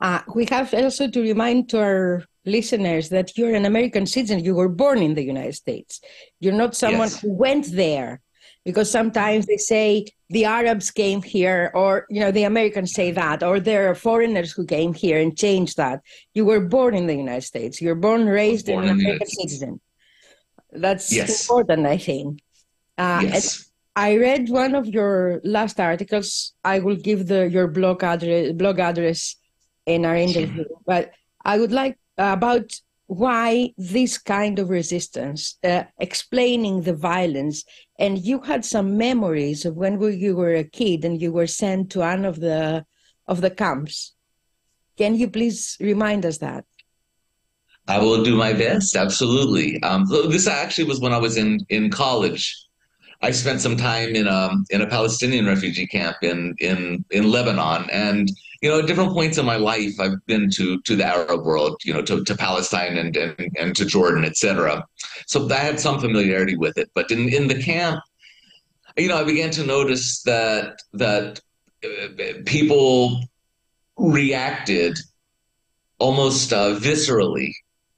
[0.00, 4.44] Uh, we have also to remind to our listeners that you're an American citizen.
[4.44, 6.00] You were born in the United States.
[6.38, 7.20] You're not someone yes.
[7.20, 8.20] who went there,
[8.64, 13.42] because sometimes they say the Arabs came here, or you know the Americans say that,
[13.42, 15.98] or there are foreigners who came here and changed that.
[16.32, 17.82] You were born in the United States.
[17.82, 19.80] You're born, raised, born an American citizen.
[20.70, 21.42] That's yes.
[21.42, 22.40] important, I think.
[22.98, 23.70] Uh, yes.
[23.94, 26.54] I read one of your last articles.
[26.64, 29.36] I will give the your blog address blog address
[29.84, 30.80] in our interview, sure.
[30.86, 31.12] but
[31.44, 32.72] I would like uh, about
[33.06, 37.64] why this kind of resistance, uh, explaining the violence.
[37.98, 41.90] And you had some memories of when you were a kid and you were sent
[41.90, 42.86] to one of the
[43.26, 44.14] of the camps.
[44.96, 46.64] Can you please remind us that?
[47.88, 48.96] I will do my best.
[48.96, 49.82] Absolutely.
[49.82, 52.56] Um, this actually was when I was in in college.
[53.22, 57.88] I spent some time in a in a Palestinian refugee camp in in in Lebanon,
[57.90, 58.28] and
[58.62, 61.80] you know, at different points in my life, I've been to to the Arab world,
[61.84, 64.84] you know, to, to Palestine and, and and to Jordan, etc.
[65.26, 68.00] So I had some familiarity with it, but in in the camp,
[68.96, 71.40] you know, I began to notice that that
[71.84, 73.20] uh, people
[73.96, 74.98] reacted
[75.98, 77.52] almost uh, viscerally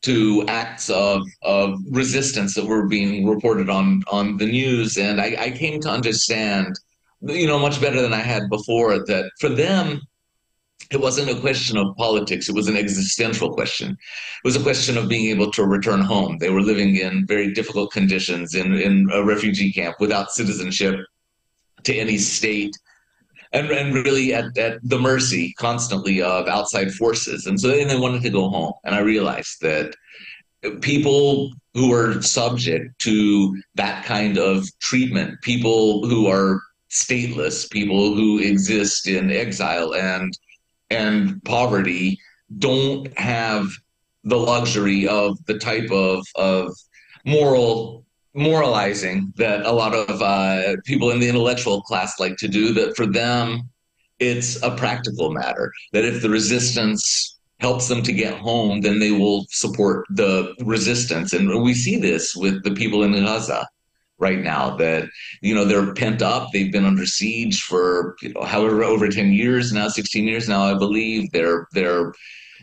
[0.05, 4.99] to acts of, of resistance that were being reported on on the news.
[4.99, 6.79] And I, I came to understand
[7.23, 9.99] you know much better than i had before that for them
[10.91, 12.49] it wasn't a question of politics.
[12.49, 13.93] It was an existential question.
[13.93, 16.39] It was a question of being able to return home.
[16.39, 20.97] They were living in very difficult conditions in, in a refugee camp without citizenship
[21.85, 22.77] to any state
[23.55, 27.47] and, and really at, at the mercy constantly of outside forces.
[27.47, 28.73] And so then they wanted to go home.
[28.85, 29.95] And I realized that
[30.81, 38.41] people who are subject to that kind of treatment, people who are stateless, people who
[38.41, 40.37] exist in exile and
[40.91, 42.19] and poverty,
[42.59, 43.69] don't have
[44.25, 46.73] the luxury of the type of of
[47.25, 48.04] moral
[48.35, 52.97] moralizing that a lot of uh, people in the intellectual class like to do that
[52.97, 53.69] for them
[54.21, 55.73] it's a practical matter.
[55.93, 61.33] That if the resistance helps them to get home then they will support the resistance.
[61.33, 63.67] And we see this with the people in gaza
[64.19, 65.09] right now that
[65.41, 66.49] you know they're pent up.
[66.53, 70.63] They've been under siege for you know however over 10 years now 16 years now
[70.63, 71.31] i believe.
[71.33, 72.13] They're they're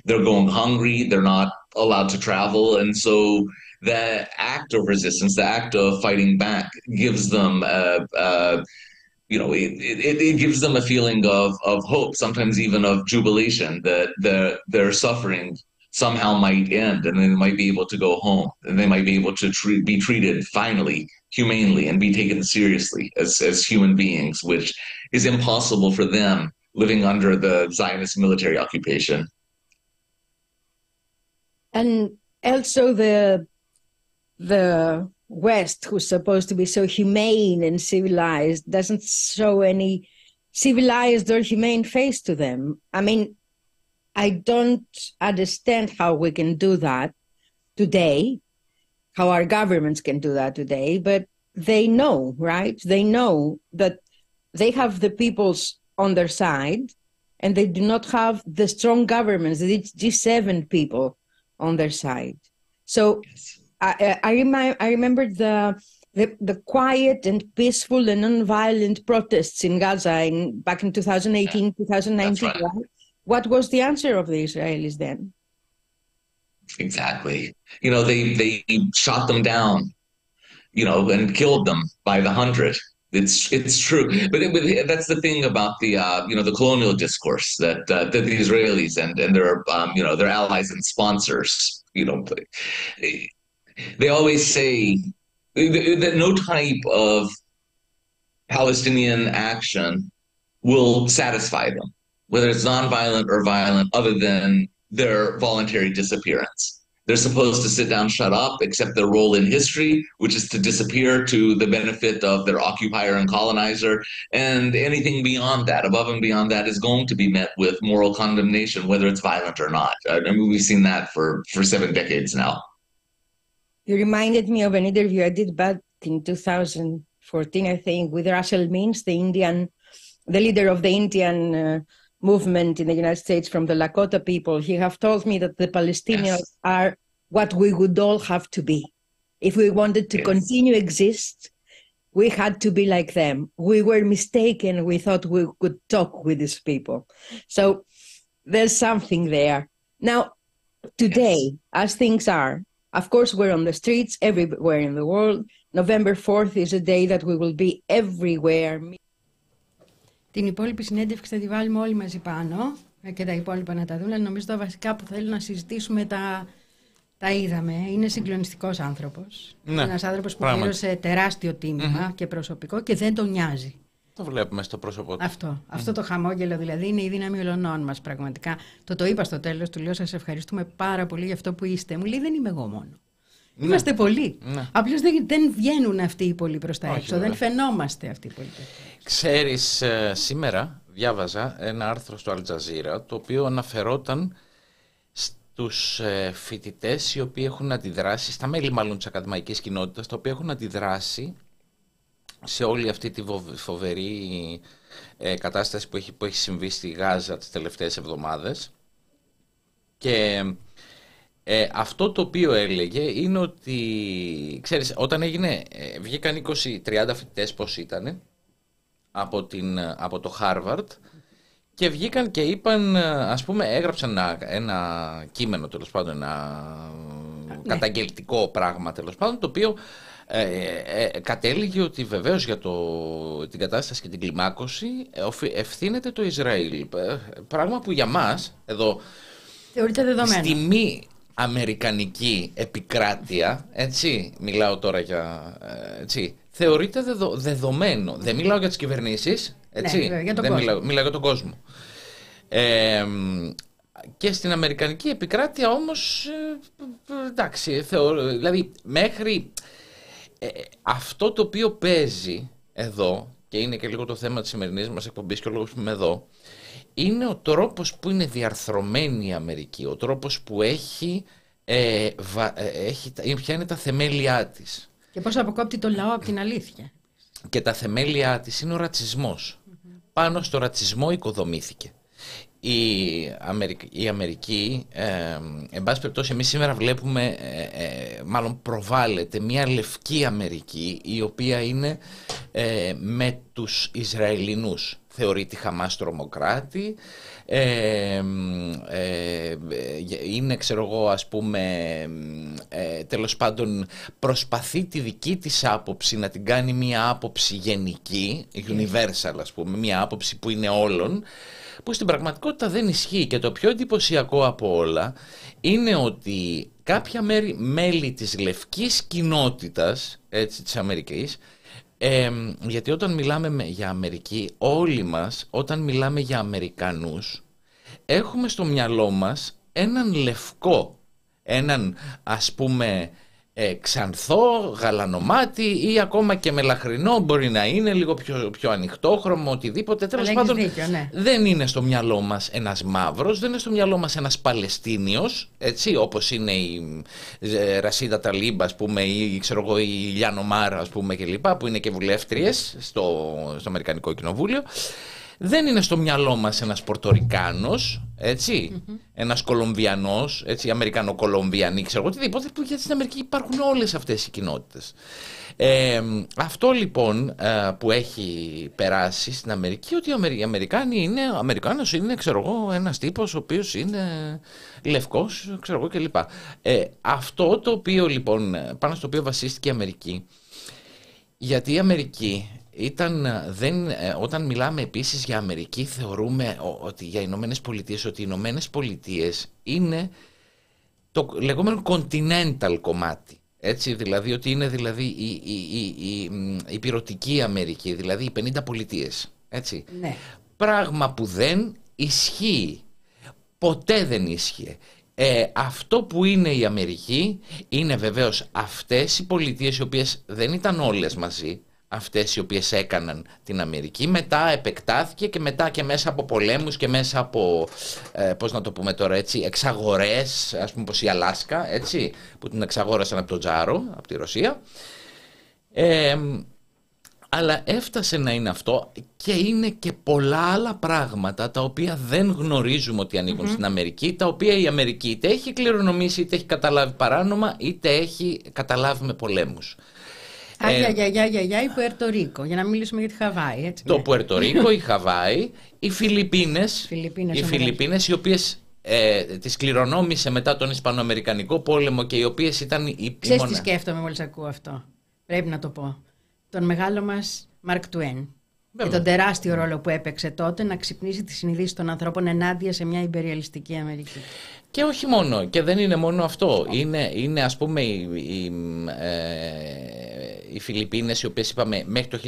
[0.05, 1.03] they're going hungry.
[1.03, 2.77] They're not allowed to travel.
[2.77, 3.47] And so
[3.81, 8.63] the act of resistance, the act of fighting back, gives them a, a
[9.29, 13.07] you know, it, it, it, gives them a feeling of, of hope, sometimes even of
[13.07, 15.57] jubilation that their, their suffering
[15.91, 19.15] somehow might end and they might be able to go home and they might be
[19.15, 24.43] able to treat, be treated finally humanely and be taken seriously as, as human beings,
[24.43, 24.73] which
[25.13, 29.27] is impossible for them living under the Zionist military occupation.
[31.73, 33.47] And also the
[34.41, 40.09] the West, who's supposed to be so humane and civilized, doesn't show any
[40.51, 42.81] civilized or humane face to them.
[42.91, 43.35] I mean,
[44.15, 44.85] I don't
[45.21, 47.13] understand how we can do that
[47.77, 48.39] today,
[49.13, 52.81] how our governments can do that today, but they know, right?
[52.83, 53.99] They know that
[54.53, 56.91] they have the peoples on their side
[57.39, 61.17] and they do not have the strong governments, the G7 people
[61.59, 62.37] on their side.
[62.85, 63.60] So yes.
[63.81, 65.81] I, I, remind, I remember the,
[66.13, 71.71] the, the quiet and peaceful and non-violent protests in Gaza in, back in 2018, yeah.
[71.77, 72.49] 2019.
[72.49, 72.61] Right.
[73.23, 75.33] What was the answer of the Israelis then?
[76.79, 77.55] Exactly.
[77.81, 78.63] You know, they they
[78.95, 79.93] shot them down,
[80.71, 82.77] you know, and killed them by the hundred.
[83.11, 86.53] It's it's true, but, it, but that's the thing about the uh, you know the
[86.53, 90.71] colonial discourse that uh, that the Israelis and and their um, you know their allies
[90.71, 92.23] and sponsors you know
[93.97, 94.97] they, always say
[95.55, 97.29] that no type of
[98.49, 100.11] Palestinian action
[100.61, 101.93] will satisfy them,
[102.27, 106.81] whether it's nonviolent or violent, other than their voluntary disappearance.
[107.07, 110.59] They're supposed to sit down, shut up, accept their role in history, which is to
[110.59, 114.03] disappear to the benefit of their occupier and colonizer.
[114.31, 118.13] And anything beyond that, above and beyond that, is going to be met with moral
[118.13, 119.95] condemnation, whether it's violent or not.
[120.09, 122.61] I mean, we've seen that for, for seven decades now.
[123.91, 128.69] You reminded me of an interview I did back in 2014, I think, with Russell
[128.69, 129.67] Means, the Indian,
[130.25, 131.55] the leader of the Indian.
[131.55, 131.79] Uh,
[132.23, 135.67] movement in the United States from the Lakota people, he have told me that the
[135.67, 136.57] Palestinians yes.
[136.63, 136.95] are
[137.29, 138.93] what we would all have to be.
[139.41, 140.25] If we wanted to yes.
[140.27, 141.49] continue exist,
[142.13, 143.49] we had to be like them.
[143.57, 144.85] We were mistaken.
[144.85, 147.07] We thought we could talk with these people.
[147.47, 147.85] So
[148.45, 149.67] there's something there.
[149.99, 150.33] Now,
[150.99, 151.55] today, yes.
[151.73, 152.61] as things are,
[152.93, 155.45] of course, we're on the streets everywhere in the world.
[155.73, 158.79] November 4th is a day that we will be everywhere.
[160.31, 163.97] Την υπόλοιπη συνέντευξη θα τη βάλουμε όλοι μαζί πάνω ε, και τα υπόλοιπα να τα
[163.97, 164.17] δούμε.
[164.17, 166.47] Νομίζω τα βασικά που θέλω να συζητήσουμε τα,
[167.17, 167.73] τα είδαμε.
[167.73, 169.55] Είναι συγκλονιστικός άνθρωπος.
[169.63, 171.57] Ναι, Ένας άνθρωπος που πλήρωσε τεράστιο
[172.15, 173.75] και προσωπικό και δεν τον νοιάζει.
[174.23, 175.23] Το βλέπουμε στο πρόσωπό του.
[175.23, 178.57] Αυτό, αυτό το χαμόγελο δηλαδή είναι η δύναμη ολονών μας πραγματικά.
[178.83, 181.97] Το το είπα στο τέλος, του λέω: Σας ευχαριστούμε πάρα πολύ για αυτό που είστε.
[181.97, 182.99] Μου λέει: Δεν είμαι εγώ μόνο.
[183.55, 183.65] Ναι.
[183.65, 184.37] Είμαστε πολλοί.
[184.41, 184.67] Ναι.
[184.71, 187.19] Απλώς δεν, δεν βγαίνουν αυτοί οι πολλοί προς τα έξω.
[187.19, 188.49] Δεν φαινόμαστε αυτοί οι πολλοί.
[189.03, 194.35] Ξέρεις, ε, σήμερα διάβαζα ένα άρθρο στο Αλτζαζίρα το οποίο αναφερόταν
[195.11, 200.31] στους ε, φοιτητές οι οποίοι έχουν αντιδράσει, στα μέλη μάλλον της ακαδημαϊκής κοινότητας, τα οποία
[200.31, 201.35] έχουν αντιδράσει
[202.43, 203.23] σε όλη αυτή τη
[203.55, 204.61] φοβερή
[205.17, 208.71] ε, κατάσταση που έχει, που έχει συμβεί στη Γάζα τις τελευταίες εβδομάδες
[209.97, 210.43] και
[211.43, 217.77] ε, αυτό το οποίο έλεγε είναι ότι, ξέρεις, όταν έγινε, ε, βγήκαν 20-30 φοιτητές πώς
[217.77, 218.21] ήταν
[219.11, 220.85] από, την, από το Harvard
[221.73, 226.91] και βγήκαν και είπαν, ας πούμε, έγραψαν ένα, ένα κείμενο τέλος πάντων, ένα
[227.47, 227.61] ναι.
[227.67, 229.75] καταγγελτικό πράγμα τέλος πάντων, το οποίο
[230.33, 234.87] ε, ε, κατέληγε ότι βεβαίως για το, την κατάσταση και την κλιμάκωση
[235.53, 236.87] ευθύνεται το Ισραήλ.
[237.47, 239.01] Πράγμα που για μας εδώ
[239.73, 240.43] Θεωρείται δεδομένο.
[240.43, 245.53] Στη μη αμερικανική επικράτεια, έτσι, μιλάω τώρα για,
[245.97, 248.15] ε, έτσι, θεωρείται δεδο, δεδομένο.
[248.19, 251.53] Δεν μιλάω για τις κυβερνήσεις, έτσι, ναι, για τον δεν μιλάω, μιλάω, για τον κόσμο.
[252.49, 253.05] Ε,
[254.17, 256.27] και στην αμερικανική επικράτεια όμως,
[257.09, 259.51] ε, εντάξει, θεωρώ, δηλαδή μέχρι
[260.43, 260.49] ε,
[260.81, 265.39] αυτό το οποίο παίζει εδώ, και είναι και λίγο το θέμα της σημερινής μας εκπομπής
[265.39, 266.27] και ο λόγος που είμαι εδώ,
[266.93, 271.23] είναι ο τρόπος που είναι διαρθρωμένη η Αμερική, ο τρόπος που έχει,
[271.63, 274.91] ε, βα, ε, έχει ποια είναι τα θεμέλια της.
[275.11, 276.91] Και πώς αποκόπτει το λαό από την αλήθεια.
[277.49, 279.59] Και τα θεμέλια της είναι ο ρατσισμος
[280.13, 281.91] Πάνω στο ρατσισμό οικοδομήθηκε.
[282.63, 285.07] Η Αμερική, η Αμερική ε,
[285.69, 291.61] εν πάση περιπτώσει εμείς σήμερα βλέπουμε, ε, ε, μάλλον προβάλλεται μια λευκή Αμερική η οποία
[291.61, 291.97] είναι
[292.51, 296.95] ε, με τους Ισραηλινούς θεωρεί τη Χαμάς τρομοκράτη,
[297.45, 298.21] ε,
[298.89, 299.57] ε,
[300.25, 301.59] είναι ξέρω εγώ ας πούμε
[302.69, 303.87] ε, τέλος πάντων
[304.19, 310.01] προσπαθεί τη δική της άποψη να την κάνει μια άποψη γενική, universal ας πούμε, μια
[310.01, 311.23] άποψη που είναι όλων
[311.83, 313.27] που στην πραγματικότητα δεν ισχύει.
[313.27, 315.13] Και το πιο εντυπωσιακό από όλα
[315.61, 321.37] είναι ότι κάποια μέρη, μέλη της λευκής κοινότητας έτσι, της Αμερικής
[322.67, 327.43] γιατί όταν μιλάμε για Αμερική, όλοι μας, όταν μιλάμε για Αμερικανούς,
[328.05, 330.99] έχουμε στο μυαλό μας έναν λευκό,
[331.43, 333.09] έναν ας πούμε
[333.53, 340.07] ε, ξανθό, γαλανομάτι ή ακόμα και μελαχρινό μπορεί να είναι, λίγο πιο, πιο ανοιχτόχρωμο, οτιδήποτε.
[340.07, 340.57] Τέλος πάντων,
[340.89, 341.09] ναι.
[341.11, 345.95] δεν είναι στο μυαλό μας ένας μαύρος, δεν είναι στο μυαλό μας ένας Παλαιστίνιος, έτσι
[345.95, 347.03] όπως είναι η
[347.39, 351.47] ε, Ρασίδα Ταλίμπα, ας πούμε, ή ξέρω εγώ, η Λιάνο Μάρα, ας πούμε, κλπ.
[351.47, 354.63] που είναι και βουλεύτριες στο, στο Αμερικανικό Κοινοβούλιο.
[355.43, 358.93] Δεν είναι στο μυαλό μας ένας Πορτορικάνος, έτσι, mm-hmm.
[359.13, 364.29] ένας Κολομβιανός, έτσι, Αμερικανο-Κολομβιανή, ξέρω εγώ, οτιδήποτε, που γιατί στην Αμερική υπάρχουν όλες αυτές οι
[364.31, 364.93] κοινότητες.
[365.55, 366.01] Ε,
[366.35, 372.15] αυτό λοιπόν ε, που έχει περάσει στην Αμερική ότι οι Αμερικάνοι είναι, ο Αμερικάνος είναι
[372.15, 373.99] ξέρω εγώ ένας τύπος ο οποίος είναι
[374.85, 376.15] λευκός ξέρω εγώ κλπ.
[376.61, 380.25] Ε, αυτό το οποίο λοιπόν πάνω στο οποίο βασίστηκε η Αμερική
[381.37, 387.61] γιατί η Αμερική ήταν, δεν, ε, όταν μιλάμε επίσης για Αμερική θεωρούμε ότι για Ηνωμένες
[387.61, 390.09] Πολιτείες ότι οι Ηνωμένες Πολιτείες είναι
[391.11, 393.39] το λεγόμενο continental κομμάτι.
[393.59, 395.53] Έτσι, δηλαδή ότι είναι δηλαδή η, η,
[395.99, 396.29] η,
[396.67, 399.31] η, πυρωτική Αμερική, δηλαδή οι 50 πολιτείες.
[399.49, 399.83] Έτσι.
[399.99, 400.15] Ναι.
[400.55, 402.81] Πράγμα που δεν ισχύει.
[403.57, 404.77] Ποτέ δεν ίσχυε.
[405.13, 410.79] Ε, αυτό που είναι η Αμερική είναι βεβαίως αυτές οι πολιτείες οι οποίες δεν ήταν
[410.79, 411.61] όλες μαζί,
[411.93, 414.07] αυτές οι οποίες έκαναν την Αμερική.
[414.07, 417.67] Μετά επεκτάθηκε και μετά και μέσα από πολέμους και μέσα από,
[418.11, 422.49] ε, πώς να το πούμε τώρα έτσι, εξαγορές, ας πούμε πως η Αλάσκα, έτσι, που
[422.49, 424.61] την εξαγόρασαν από τον Τζάρο, από τη Ρωσία.
[425.73, 426.17] Ε,
[427.29, 433.01] αλλά έφτασε να είναι αυτό και είναι και πολλά άλλα πράγματα τα οποία δεν γνωρίζουμε
[433.01, 437.55] ότι ανηκουν στην Αμερική, τα οποία η Αμερική είτε έχει κληρονομήσει, είτε έχει καταλάβει παράνομα,
[437.57, 439.77] είτε έχει καταλάβει με πολέμους.
[440.61, 443.65] Άγια, ε, γιαγιά, γιαγιά, η Πουερτορίκο, για να μιλήσουμε για τη Χαβάη.
[443.65, 444.01] Έτσι, το ναι.
[444.01, 450.69] Πουερτορίκο, η Χαβάη, οι Φιλιππίνες, Φιλιππίνες οι, Φιλιππίνες, οι οποίες ε, τις κληρονόμησε μετά τον
[450.69, 454.83] Ισπανοαμερικανικό πόλεμο και οι οποίες ήταν οι Ξέρεις τι σκέφτομαι μόλις ακούω αυτό;
[455.25, 456.03] Πρέπει να το πω.
[456.49, 458.29] Τον μεγάλο μας Μαρκ Τουέν.
[458.77, 462.85] Και τον τεράστιο ρόλο που έπαιξε τότε να ξυπνήσει τη συνείδηση των ανθρώπων ενάντια σε
[462.85, 464.19] μια υπεριαλιστική Αμερική.
[464.71, 466.67] Και όχι μόνο, και δεν είναι μόνο αυτό.
[466.69, 468.51] Είναι, είναι ας πούμε οι, οι,
[468.99, 472.19] ε, οι Φιλιππίνες οι οποίες είπαμε μέχρι το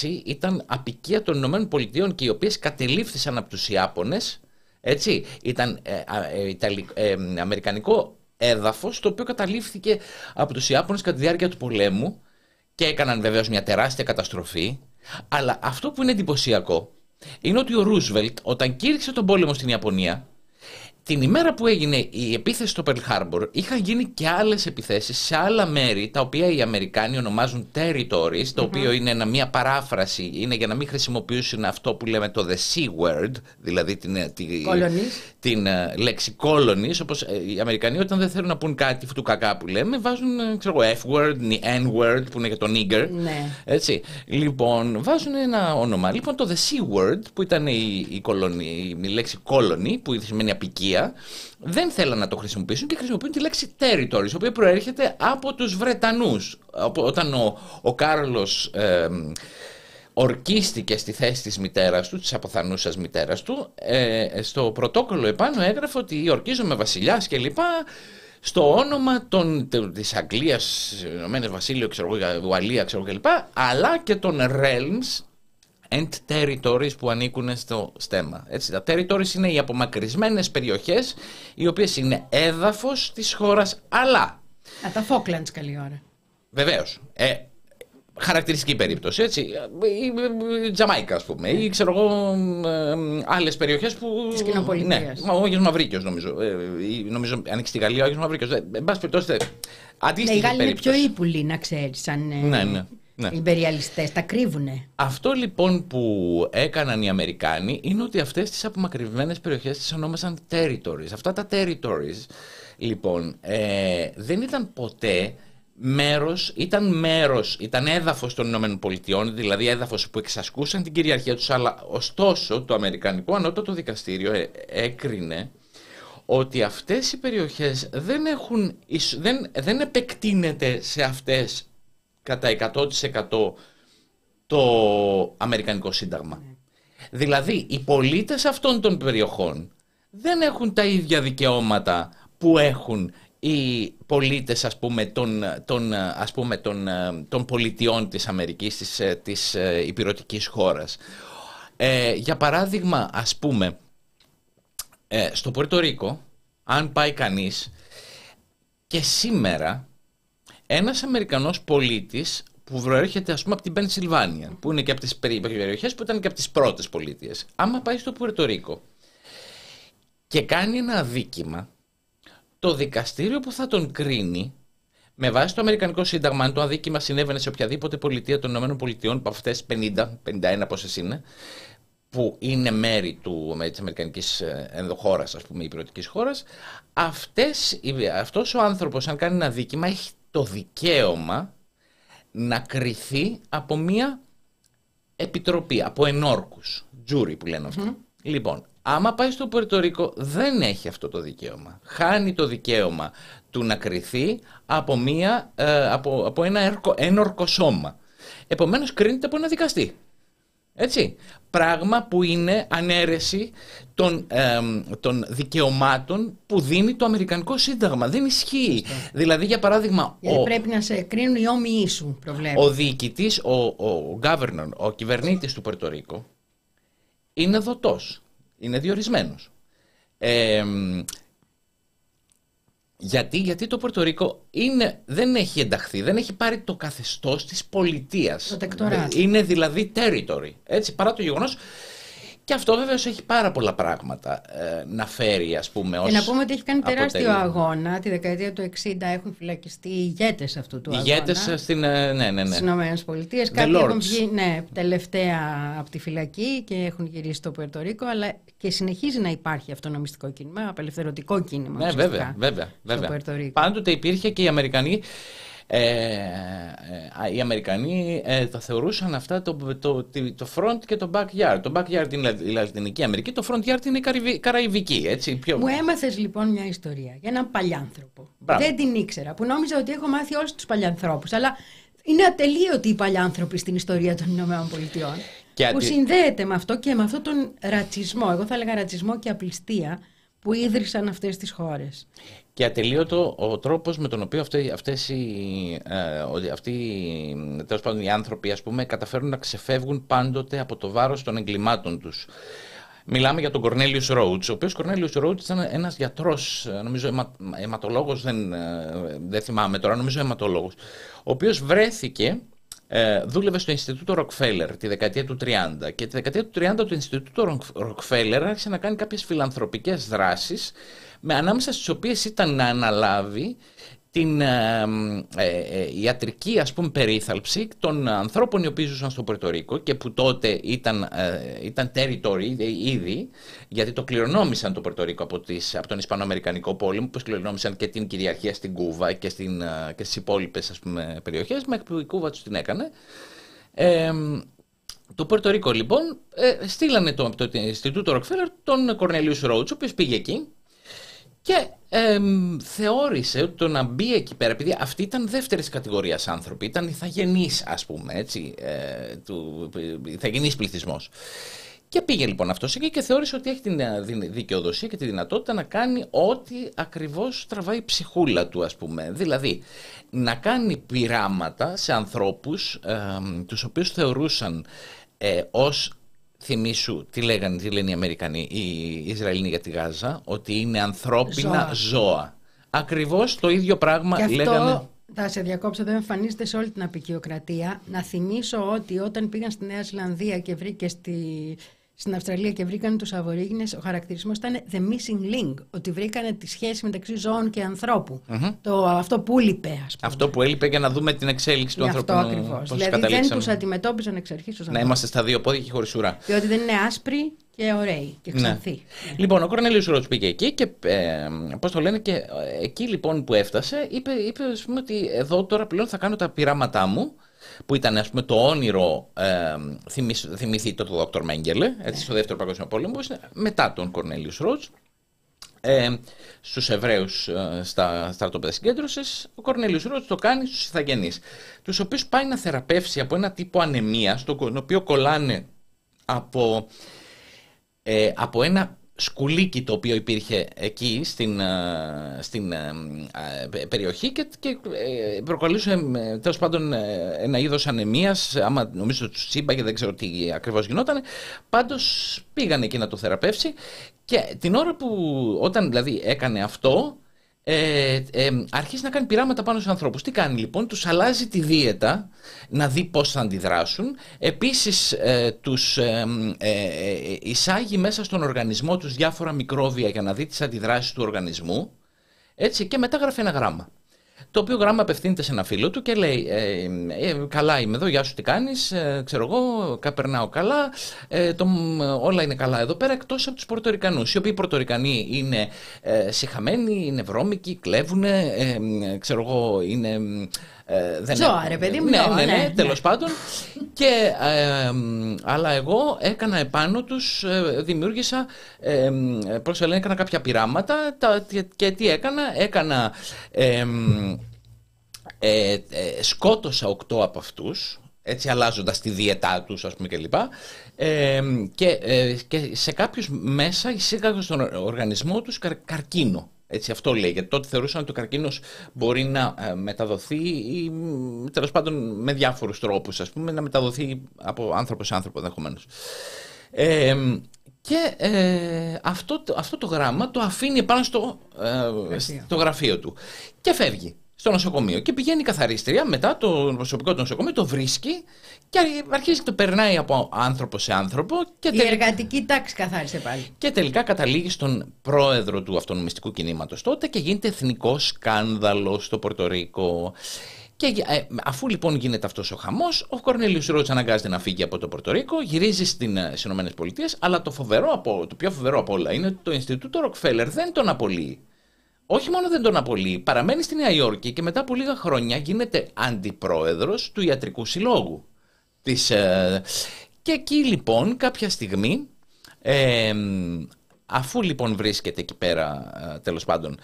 [0.00, 4.40] 1946 ήταν απικία των Ηνωμένων Πολιτειών και οι οποίες κατελήφθησαν από τους Ιάπωνες
[4.84, 5.94] έτσι, ήταν ε,
[6.94, 9.98] ε, ε, αμερικανικό έδαφος το οποίο καταλήφθηκε
[10.34, 12.20] από τους Ιάπωνες κατά τη διάρκεια του πολέμου
[12.74, 14.78] και έκαναν βεβαίως μια τεράστια καταστροφή.
[15.28, 16.92] Αλλά αυτό που είναι εντυπωσιακό
[17.40, 20.26] είναι ότι ο Ρούσβελτ όταν κήρυξε τον πόλεμο στην Ιαπωνία
[21.04, 25.36] την ημέρα που έγινε η επίθεση στο Pearl Harbor είχαν γίνει και άλλες επιθέσεις σε
[25.36, 30.66] άλλα μέρη τα οποία οι Αμερικάνοι ονομάζουν territories το οποίο είναι μια παράφραση είναι για
[30.66, 34.48] να μην χρησιμοποιήσουν αυτό που λέμε το the C word δηλαδή την, ε, την,
[35.40, 39.22] την uh, λέξη colonies όπως ε, οι Αμερικανοί όταν δεν θέλουν να πούν κάτι του
[39.22, 43.50] κακά που λέμε βάζουν ξέρω, F word, N word που είναι για το nigger ναι.
[43.64, 44.02] έτσι.
[44.26, 49.06] λοιπόν βάζουν ένα όνομα λοιπόν το the C word που ήταν η, η, κολονή, η
[49.06, 50.91] λέξη colony που σημαίνει απικία
[51.58, 55.76] δεν θέλαν να το χρησιμοποιήσουν και χρησιμοποιούν τη λέξη territories, η οποία προέρχεται από τους
[55.76, 56.58] Βρετανούς.
[56.96, 59.08] Όταν ο, ο Κάρλος ε,
[60.12, 65.98] ορκίστηκε στη θέση της μητέρας του, της αποθανούσας μητέρας του, ε, στο πρωτόκολλο επάνω έγραφε
[65.98, 67.84] ότι ορκίζομαι βασιλιάς και λοιπά,
[68.40, 75.24] στο όνομα των, της Αγγλίας, Ηνωμένες Βασίλειο, ξέρω, Ουαλία, ξέρω κλπ, αλλά και των realms
[75.92, 78.46] and territories που ανήκουν στο στέμα.
[78.48, 81.14] Έτσι, τα territories είναι οι απομακρυσμένες περιοχές
[81.54, 84.40] οι οποίες είναι έδαφος της χώρας, αλλά...
[84.86, 86.02] Α, τα Falklands καλή ώρα.
[86.50, 87.00] Βεβαίως.
[87.12, 87.34] Ε,
[88.18, 89.46] χαρακτηριστική περίπτωση, έτσι.
[90.66, 92.34] Η Τζαμάικα, ας πούμε, ή ξέρω εγώ
[92.68, 94.28] ε, άλλες περιοχές που...
[94.30, 95.20] Της κοινοπολιτείας.
[95.20, 96.40] Ναι, ο Άγιος Μαυρίκιος νομίζω.
[96.40, 96.56] Ε,
[97.08, 98.50] νομίζω ανοίξει στη Γαλλία ο Άγιος Μαυρίκιος.
[98.50, 99.36] Ε, εν πάση περιπτώσει,
[99.98, 102.30] αντίστοιχη ναι, οι Γάλλοι είναι πιο ύπουλοι, να ξέρεις, σαν...
[102.30, 102.84] Ε, ναι, ναι.
[103.22, 103.28] Ναι.
[103.32, 104.88] Οι υπεριαλιστές, τα κρύβουνε.
[104.94, 111.12] Αυτό λοιπόν που έκαναν οι Αμερικάνοι είναι ότι αυτές τις απομακρυσμένες περιοχές τις ονόμασαν territories.
[111.12, 112.26] Αυτά τα territories
[112.76, 115.34] λοιπόν ε, δεν ήταν ποτέ
[115.74, 121.50] μέρος, ήταν μέρος, ήταν έδαφος των Ηνωμένων Πολιτειών, δηλαδή έδαφος που εξασκούσαν την κυριαρχία τους,
[121.50, 125.50] αλλά ωστόσο το Αμερικανικό Ανώτατο Δικαστήριο ε, έκρινε
[126.26, 128.74] ότι αυτές οι περιοχές δεν, έχουν,
[129.18, 131.66] δεν, δεν επεκτείνεται σε αυτές
[132.22, 133.52] κατά 100%
[134.46, 136.36] το Αμερικανικό Σύνταγμα.
[136.36, 136.54] Ναι.
[137.10, 139.72] Δηλαδή, οι πολίτες αυτών των περιοχών
[140.10, 146.56] δεν έχουν τα ίδια δικαιώματα που έχουν οι πολίτες ας πούμε των, των, ας πούμε,
[146.56, 146.88] των,
[147.28, 150.96] των πολιτιών της Αμερικής, της, της ε, υπηρετικής χώρας.
[151.76, 153.78] Ε, για παράδειγμα, ας πούμε,
[155.08, 156.20] ε, στο Πορτορίκο,
[156.64, 157.72] αν πάει κανείς
[158.86, 159.88] και σήμερα
[160.74, 165.16] ένας Αμερικανός πολίτης που προέρχεται ας πούμε από την Πενσιλβάνια, που είναι και από τις
[165.16, 167.46] περιοχές που ήταν και από τις πρώτες πολιτείες.
[167.54, 168.82] Άμα πάει στο Πουερτορίκο
[170.26, 171.68] και κάνει ένα αδίκημα,
[172.58, 174.54] το δικαστήριο που θα τον κρίνει
[175.14, 179.28] με βάση το Αμερικανικό Σύνταγμα, αν το αδίκημα συνέβαινε σε οποιαδήποτε πολιτεία των ΗΠΑ από
[179.28, 180.08] αυτές 50,
[180.42, 181.22] 51 πόσες είναι,
[182.10, 186.44] που είναι μέρη του, της Αμερικανικής ε, ενδοχώρας, ας πούμε, υπηρετικής χώρας,
[186.92, 187.80] αυτές,
[188.14, 191.54] αυτός ο άνθρωπος, αν κάνει ένα δίκημα, έχει το δικαίωμα
[192.30, 194.20] να κριθεί από μία
[195.16, 197.68] επιτροπή, από ενόρκους, τζούρι που λένε
[198.22, 201.80] Λοιπόν, άμα πάει στο Πορτορίκο δεν έχει αυτό το δικαίωμα.
[201.82, 203.12] Χάνει το δικαίωμα
[203.50, 207.98] του να κριθεί από, μία, ε, από, από ένα ένορκο σώμα.
[208.46, 209.96] Επομένως κρίνεται από ένα δικαστή.
[210.74, 211.16] Έτσι.
[211.50, 213.50] Πράγμα που είναι ανέρεση
[213.94, 214.26] των,
[215.00, 218.08] των δικαιωμάτων που δίνει το Αμερικανικό Σύνταγμα.
[218.08, 218.84] Δεν ισχύει.
[219.12, 220.18] Δηλαδή, για παράδειγμα.
[220.22, 222.60] ο, πρέπει να σε κρίνουν οι όμοιοι σου, προβλέπει.
[222.60, 226.26] Ο διοικητής, ο, ο, governor, ο κυβερνήτης του Περτορίκο,
[227.34, 228.22] είναι δοτός.
[228.58, 229.50] Είναι διορισμένος.
[230.18, 230.64] Ε,
[233.04, 238.56] γιατί, γιατί το Πορτορίκο είναι, δεν έχει ενταχθεί, δεν έχει πάρει το καθεστώς της πολιτείας.
[239.16, 240.52] Είναι δηλαδή territory.
[240.64, 241.56] Έτσι, παρά το γεγονός
[242.52, 245.98] και αυτό βέβαια έχει πάρα πολλά πράγματα ε, να φέρει, ας πούμε.
[245.98, 247.98] Ως και να πούμε ότι έχει κάνει τεράστιο αγώνα.
[247.98, 251.08] Τη δεκαετία του 60 έχουν φυλακιστεί οι ηγέτες αυτού του αγώνα.
[251.08, 251.84] Ηγέτες στην.
[251.84, 252.54] Ε, ναι, ναι, ναι.
[252.54, 253.50] Στις ΗΠΑ.
[253.52, 255.40] Κάποιοι έχουν βγει ναι, τελευταία
[255.78, 259.94] από τη φυλακή και έχουν γυρίσει στο Πουερτορίκο, αλλά και συνεχίζει να υπάρχει αυτό το
[259.94, 261.78] νομιστικό κίνημα, απελευθερωτικό κίνημα.
[261.78, 262.68] Ναι, βέβαια, βέβαια.
[262.82, 263.50] βέβαια.
[263.52, 265.51] Πάντοτε υπήρχε και οι Αμερικανοί ε, ε,
[267.32, 270.04] οι Αμερικανοί ε, τα θεωρούσαν αυτά το, το,
[270.34, 271.60] το, front και το backyard.
[271.62, 275.04] Το backyard είναι η Λατινική Αμερική, το front yard είναι η Καραϊβική.
[275.08, 275.58] Έτσι, πιο...
[275.58, 278.28] Μου έμαθες λοιπόν μια ιστορία για έναν παλιάνθρωπο.
[278.38, 281.26] Δεν την ήξερα, που νόμιζα ότι έχω μάθει όλους τους παλιάνθρωπου.
[281.30, 281.56] Αλλά
[282.02, 285.14] είναι ατελείωτοι οι παλιάνθρωποι στην ιστορία των Ηνωμένων Πολιτειών.
[285.72, 288.28] που συνδέεται με αυτό και με αυτόν τον ρατσισμό.
[288.32, 290.00] Εγώ θα έλεγα ρατσισμό και απληστία
[290.42, 292.06] που ίδρυσαν αυτές τις χώρες
[292.54, 296.74] και ατελείωτο ο τρόπος με τον οποίο αυτές, αυτές οι, ε, αυτοί
[297.66, 302.00] τέλος πάντων, οι άνθρωποι ας πούμε, καταφέρουν να ξεφεύγουν πάντοτε από το βάρος των εγκλημάτων
[302.00, 302.26] τους.
[303.04, 308.22] Μιλάμε για τον Κορνέλιος Ρόουτς, ο οποίος Κορνέλιος Ρόουτς ήταν ένας γιατρός, νομίζω αιμα, αιματολόγος,
[308.22, 310.74] δεν, ε, δεν θυμάμαι τώρα, νομίζω αιματολόγος,
[311.16, 312.40] ο οποίος βρέθηκε
[312.94, 315.46] ε, δούλευε στο Ινστιτούτο Ροκφέλλερ τη δεκαετία του 30
[315.94, 320.72] και τη δεκαετία του 30 το Ινστιτούτο Ροκφέλλερ άρχισε να κάνει κάποιες φιλανθρωπικές δράσεις
[321.20, 323.56] με ανάμεσα στις οποίες ήταν να αναλάβει
[324.12, 324.84] την ε,
[325.36, 330.12] ε, ε, ιατρική ας πούμε περίθαλψη των ανθρώπων οι οποίοι ζούσαν στο Πορτορίκο και που
[330.12, 333.30] τότε ήταν, ε, ήταν territory ήδη
[333.68, 338.06] γιατί το κληρονόμησαν το Πορτορίκο από, τις, από τον Ισπανοαμερικανικό πόλεμο που κληρονόμησαν και την
[338.06, 339.62] κυριαρχία στην Κούβα και, στην,
[339.96, 342.90] και στις υπόλοιπες ας πούμε, περιοχές μέχρι που η Κούβα τους την έκανε.
[345.14, 349.94] το Πορτορίκο λοιπόν ε, στείλανε το, το, το Ινστιτούτο Ροκφέλλερ τον Κορνελίου Ρόουτς ο οποίος
[349.94, 350.46] πήγε εκεί
[351.42, 351.66] και
[352.62, 357.64] θεώρησε ότι το να μπει εκεί πέρα, επειδή αυτοί ήταν δεύτερης κατηγορίας άνθρωποι, ήταν ηθαγενείς,
[357.66, 359.70] ας πούμε, έτσι, ε, του,
[360.04, 361.10] ηθαγενής πληθυσμός.
[361.88, 364.00] Και πήγε λοιπόν αυτός εκεί και θεώρησε ότι έχει την ε,
[364.30, 369.10] δικαιοδοσία και τη δυνατότητα να κάνει ό,τι ακριβώς τραβάει η ψυχούλα του, ας πούμε.
[369.12, 369.62] Δηλαδή,
[370.10, 372.96] να κάνει πειράματα σε ανθρώπους, ε,
[373.46, 374.66] τους οποίους θεωρούσαν
[375.18, 375.92] ε, ως
[376.42, 381.70] θυμίσου τι λέγανε, τι λένε οι Αμερικανοί, οι Ισραηλοί για τη Γάζα, ότι είναι ανθρώπινα
[381.72, 381.74] ζώα.
[381.74, 382.36] ζώα.
[382.70, 384.36] Ακριβώς το ίδιο πράγμα και αυτό...
[384.36, 384.86] λέγανε...
[385.14, 387.80] Θα σε διακόψω, δεν εμφανίζεται σε όλη την απεικιοκρατία.
[387.86, 391.56] Να θυμίσω ότι όταν πήγαν στη Νέα Ζηλανδία και βρήκε στη,
[392.02, 395.54] στην Αυστραλία και βρήκαν τους Αβορήγινε, ο χαρακτηρισμός ήταν the missing link.
[395.70, 398.22] Ότι βρήκαν τη σχέση μεταξύ ζώων και ανθρώπου.
[398.60, 400.12] Το, αυτό που έλειπε, ας πούμε.
[400.12, 402.12] Αυτό που έλειπε για να δούμε την εξέλιξη του ανθρώπου.
[402.12, 402.72] Αυτό ακριβώς.
[402.72, 406.18] Δηλαδή δεν τους αντιμετώπιζαν εξ αρχής ω Να είμαστε στα δύο πόδια και χωρίς ουρά.
[406.26, 408.40] Διότι δεν είναι άσπροι και ωραίοι και ναι.
[408.40, 408.70] ξανθοί.
[408.70, 409.14] Ναι.
[409.16, 411.28] Λοιπόν, ο Κορνέλιο Ρότ πήγε εκεί και ε,
[411.60, 412.24] πώς το λένε, και ε,
[412.62, 416.86] εκεί λοιπόν που έφτασε, είπε, είπε πούμε, ότι εδώ τώρα πλέον θα κάνω τα πειράματά
[416.86, 417.12] μου
[417.66, 419.56] που ήταν ας πούμε, το όνειρο, ε,
[420.36, 422.98] θυμηθείτε το Δόκτωρ Μέγκελε, έτσι, στο δεύτερο παγκόσμιο πόλεμο,
[423.32, 424.70] μετά τον Κορνέλιους Ρότς,
[425.64, 425.96] ε,
[426.40, 431.20] στους Εβραίους ε, στα στρατόπεδα συγκέντρωσης, ο Κορνέλιος Ρότς το κάνει στους Ιθαγενείς,
[431.62, 435.46] τους οποίους πάει να θεραπεύσει από ένα τύπο ανεμίας, το οποίο κολλάνε
[436.04, 436.66] από,
[437.82, 442.72] ε, από ένα σκουλίκι το οποίο υπήρχε εκεί στην, ε, στην ε,
[443.52, 444.58] ε, περιοχή και, και
[445.24, 445.76] προκαλούσε
[446.20, 446.72] τέλος πάντων
[447.18, 451.02] ένα είδος ανεμίας, άμα νομίζω τους και δεν ξέρω τι ακριβώς γινόταν,
[451.50, 453.54] πάντως πήγαν εκεί να το θεραπεύσει
[454.04, 454.88] και την ώρα που
[455.40, 456.96] όταν δηλαδή έκανε αυτό
[457.44, 460.02] ε, ε, αρχίζει να κάνει πειράματα πάνω στους ανθρώπους.
[460.02, 462.08] Τι κάνει λοιπόν, τους αλλάζει τη δίαιτα,
[462.48, 463.96] να δει πώς θα αντιδράσουν.
[464.18, 466.06] Επίσης ε, τους ε,
[466.38, 471.70] ε, εισάγει μέσα στον οργανισμό τους διάφορα μικρόβια για να δει τις αντιδράσεις του οργανισμού.
[472.34, 473.68] Έτσι, και μετά γράφει ένα γράμμα.
[474.30, 476.64] Το οποίο γράμμα απευθύνεται σε ένα φίλο του και λέει ε,
[477.08, 480.72] ε, «Καλά είμαι εδώ, γεια σου τι κάνεις, ε, ξέρω εγώ, περνάω καλά,
[481.08, 481.46] ε, το,
[482.00, 485.48] όλα είναι καλά εδώ πέρα εκτός από τους Πορτορικανούς, οι οποίοι Πορτορικανοί είναι
[485.80, 488.04] ε, συχαμένοι, είναι βρώμικοι, κλέβουν,
[488.98, 489.98] ξέρω εγώ, είναι
[490.64, 491.88] ε, δεν Ζώα, ρε παιδί μου.
[491.88, 492.52] Ναι, ναι, ναι, ναι, ναι.
[492.56, 493.08] τέλος πάντων.
[493.72, 494.70] Και, ε,
[495.22, 498.26] αλλά εγώ έκανα επάνω τους, ε, δημιούργησα,
[498.60, 498.90] ε,
[499.42, 502.92] πώς λένε, έκανα κάποια πειράματα τα, και τι έκανα, έκανα,
[503.30, 503.64] ε,
[505.18, 510.14] ε, σκότωσα οκτώ από αυτούς, έτσι αλλάζοντας τη διαιτά τους ας πούμε κλπ.
[510.76, 511.22] Ε,
[511.54, 511.78] και,
[512.28, 516.30] και σε κάποιους μέσα εισήγαγα στον οργανισμό τους καρκίνο.
[516.54, 518.40] Έτσι αυτό λέει, γιατί τότε θεωρούσαν ότι ο καρκίνος
[518.72, 520.72] μπορεί να ε, μεταδοθεί ή
[521.32, 525.66] τέλος πάντων με διάφορους τρόπους, ας πούμε, να μεταδοθεί από άνθρωπο σε άνθρωπο ενδεχομένως.
[526.50, 526.96] Ε,
[527.60, 531.18] και ε, αυτό, αυτό το γράμμα το αφήνει πάνω στο,
[531.90, 532.94] ε, στο γραφείο του.
[533.40, 534.80] Και φεύγει στο νοσοκομείο.
[534.80, 538.04] Και πηγαίνει η καθαρίστρια μετά το προσωπικό του νοσοκομείο, το βρίσκει
[538.48, 538.58] και
[538.88, 541.16] αρχίζει και το περνάει από άνθρωπο σε άνθρωπο.
[541.38, 543.26] Και η εργατική τάξη καθάρισε πάλι.
[543.38, 549.92] Και τελικά καταλήγει στον πρόεδρο του αυτονομιστικού κινήματος τότε και γίνεται εθνικό σκάνδαλο στο Πορτορίκο.
[550.56, 554.58] Και ε, αφού λοιπόν γίνεται αυτός ο χαμός, ο Κορνέλιος Ρότς αναγκάζεται να φύγει από
[554.58, 559.18] το Πορτορίκο, γυρίζει στις ΗΠΑ, αλλά το, φοβερό το πιο φοβερό από όλα είναι ότι
[559.22, 561.18] το Ινστιτούτο Ροκφέλερ δεν τον απολύει
[561.86, 565.68] όχι μόνο δεν τον απολύει, παραμένει στη Νέα Υόρκη και μετά από λίγα χρόνια γίνεται
[565.74, 568.04] αντιπρόεδρος του Ιατρικού Συλλόγου.
[568.62, 569.42] Της, ε,
[570.02, 571.88] και εκεί λοιπόν κάποια στιγμή,
[572.42, 572.92] ε,
[573.86, 576.58] αφού λοιπόν βρίσκεται εκεί πέρα ε, τέλος πάντων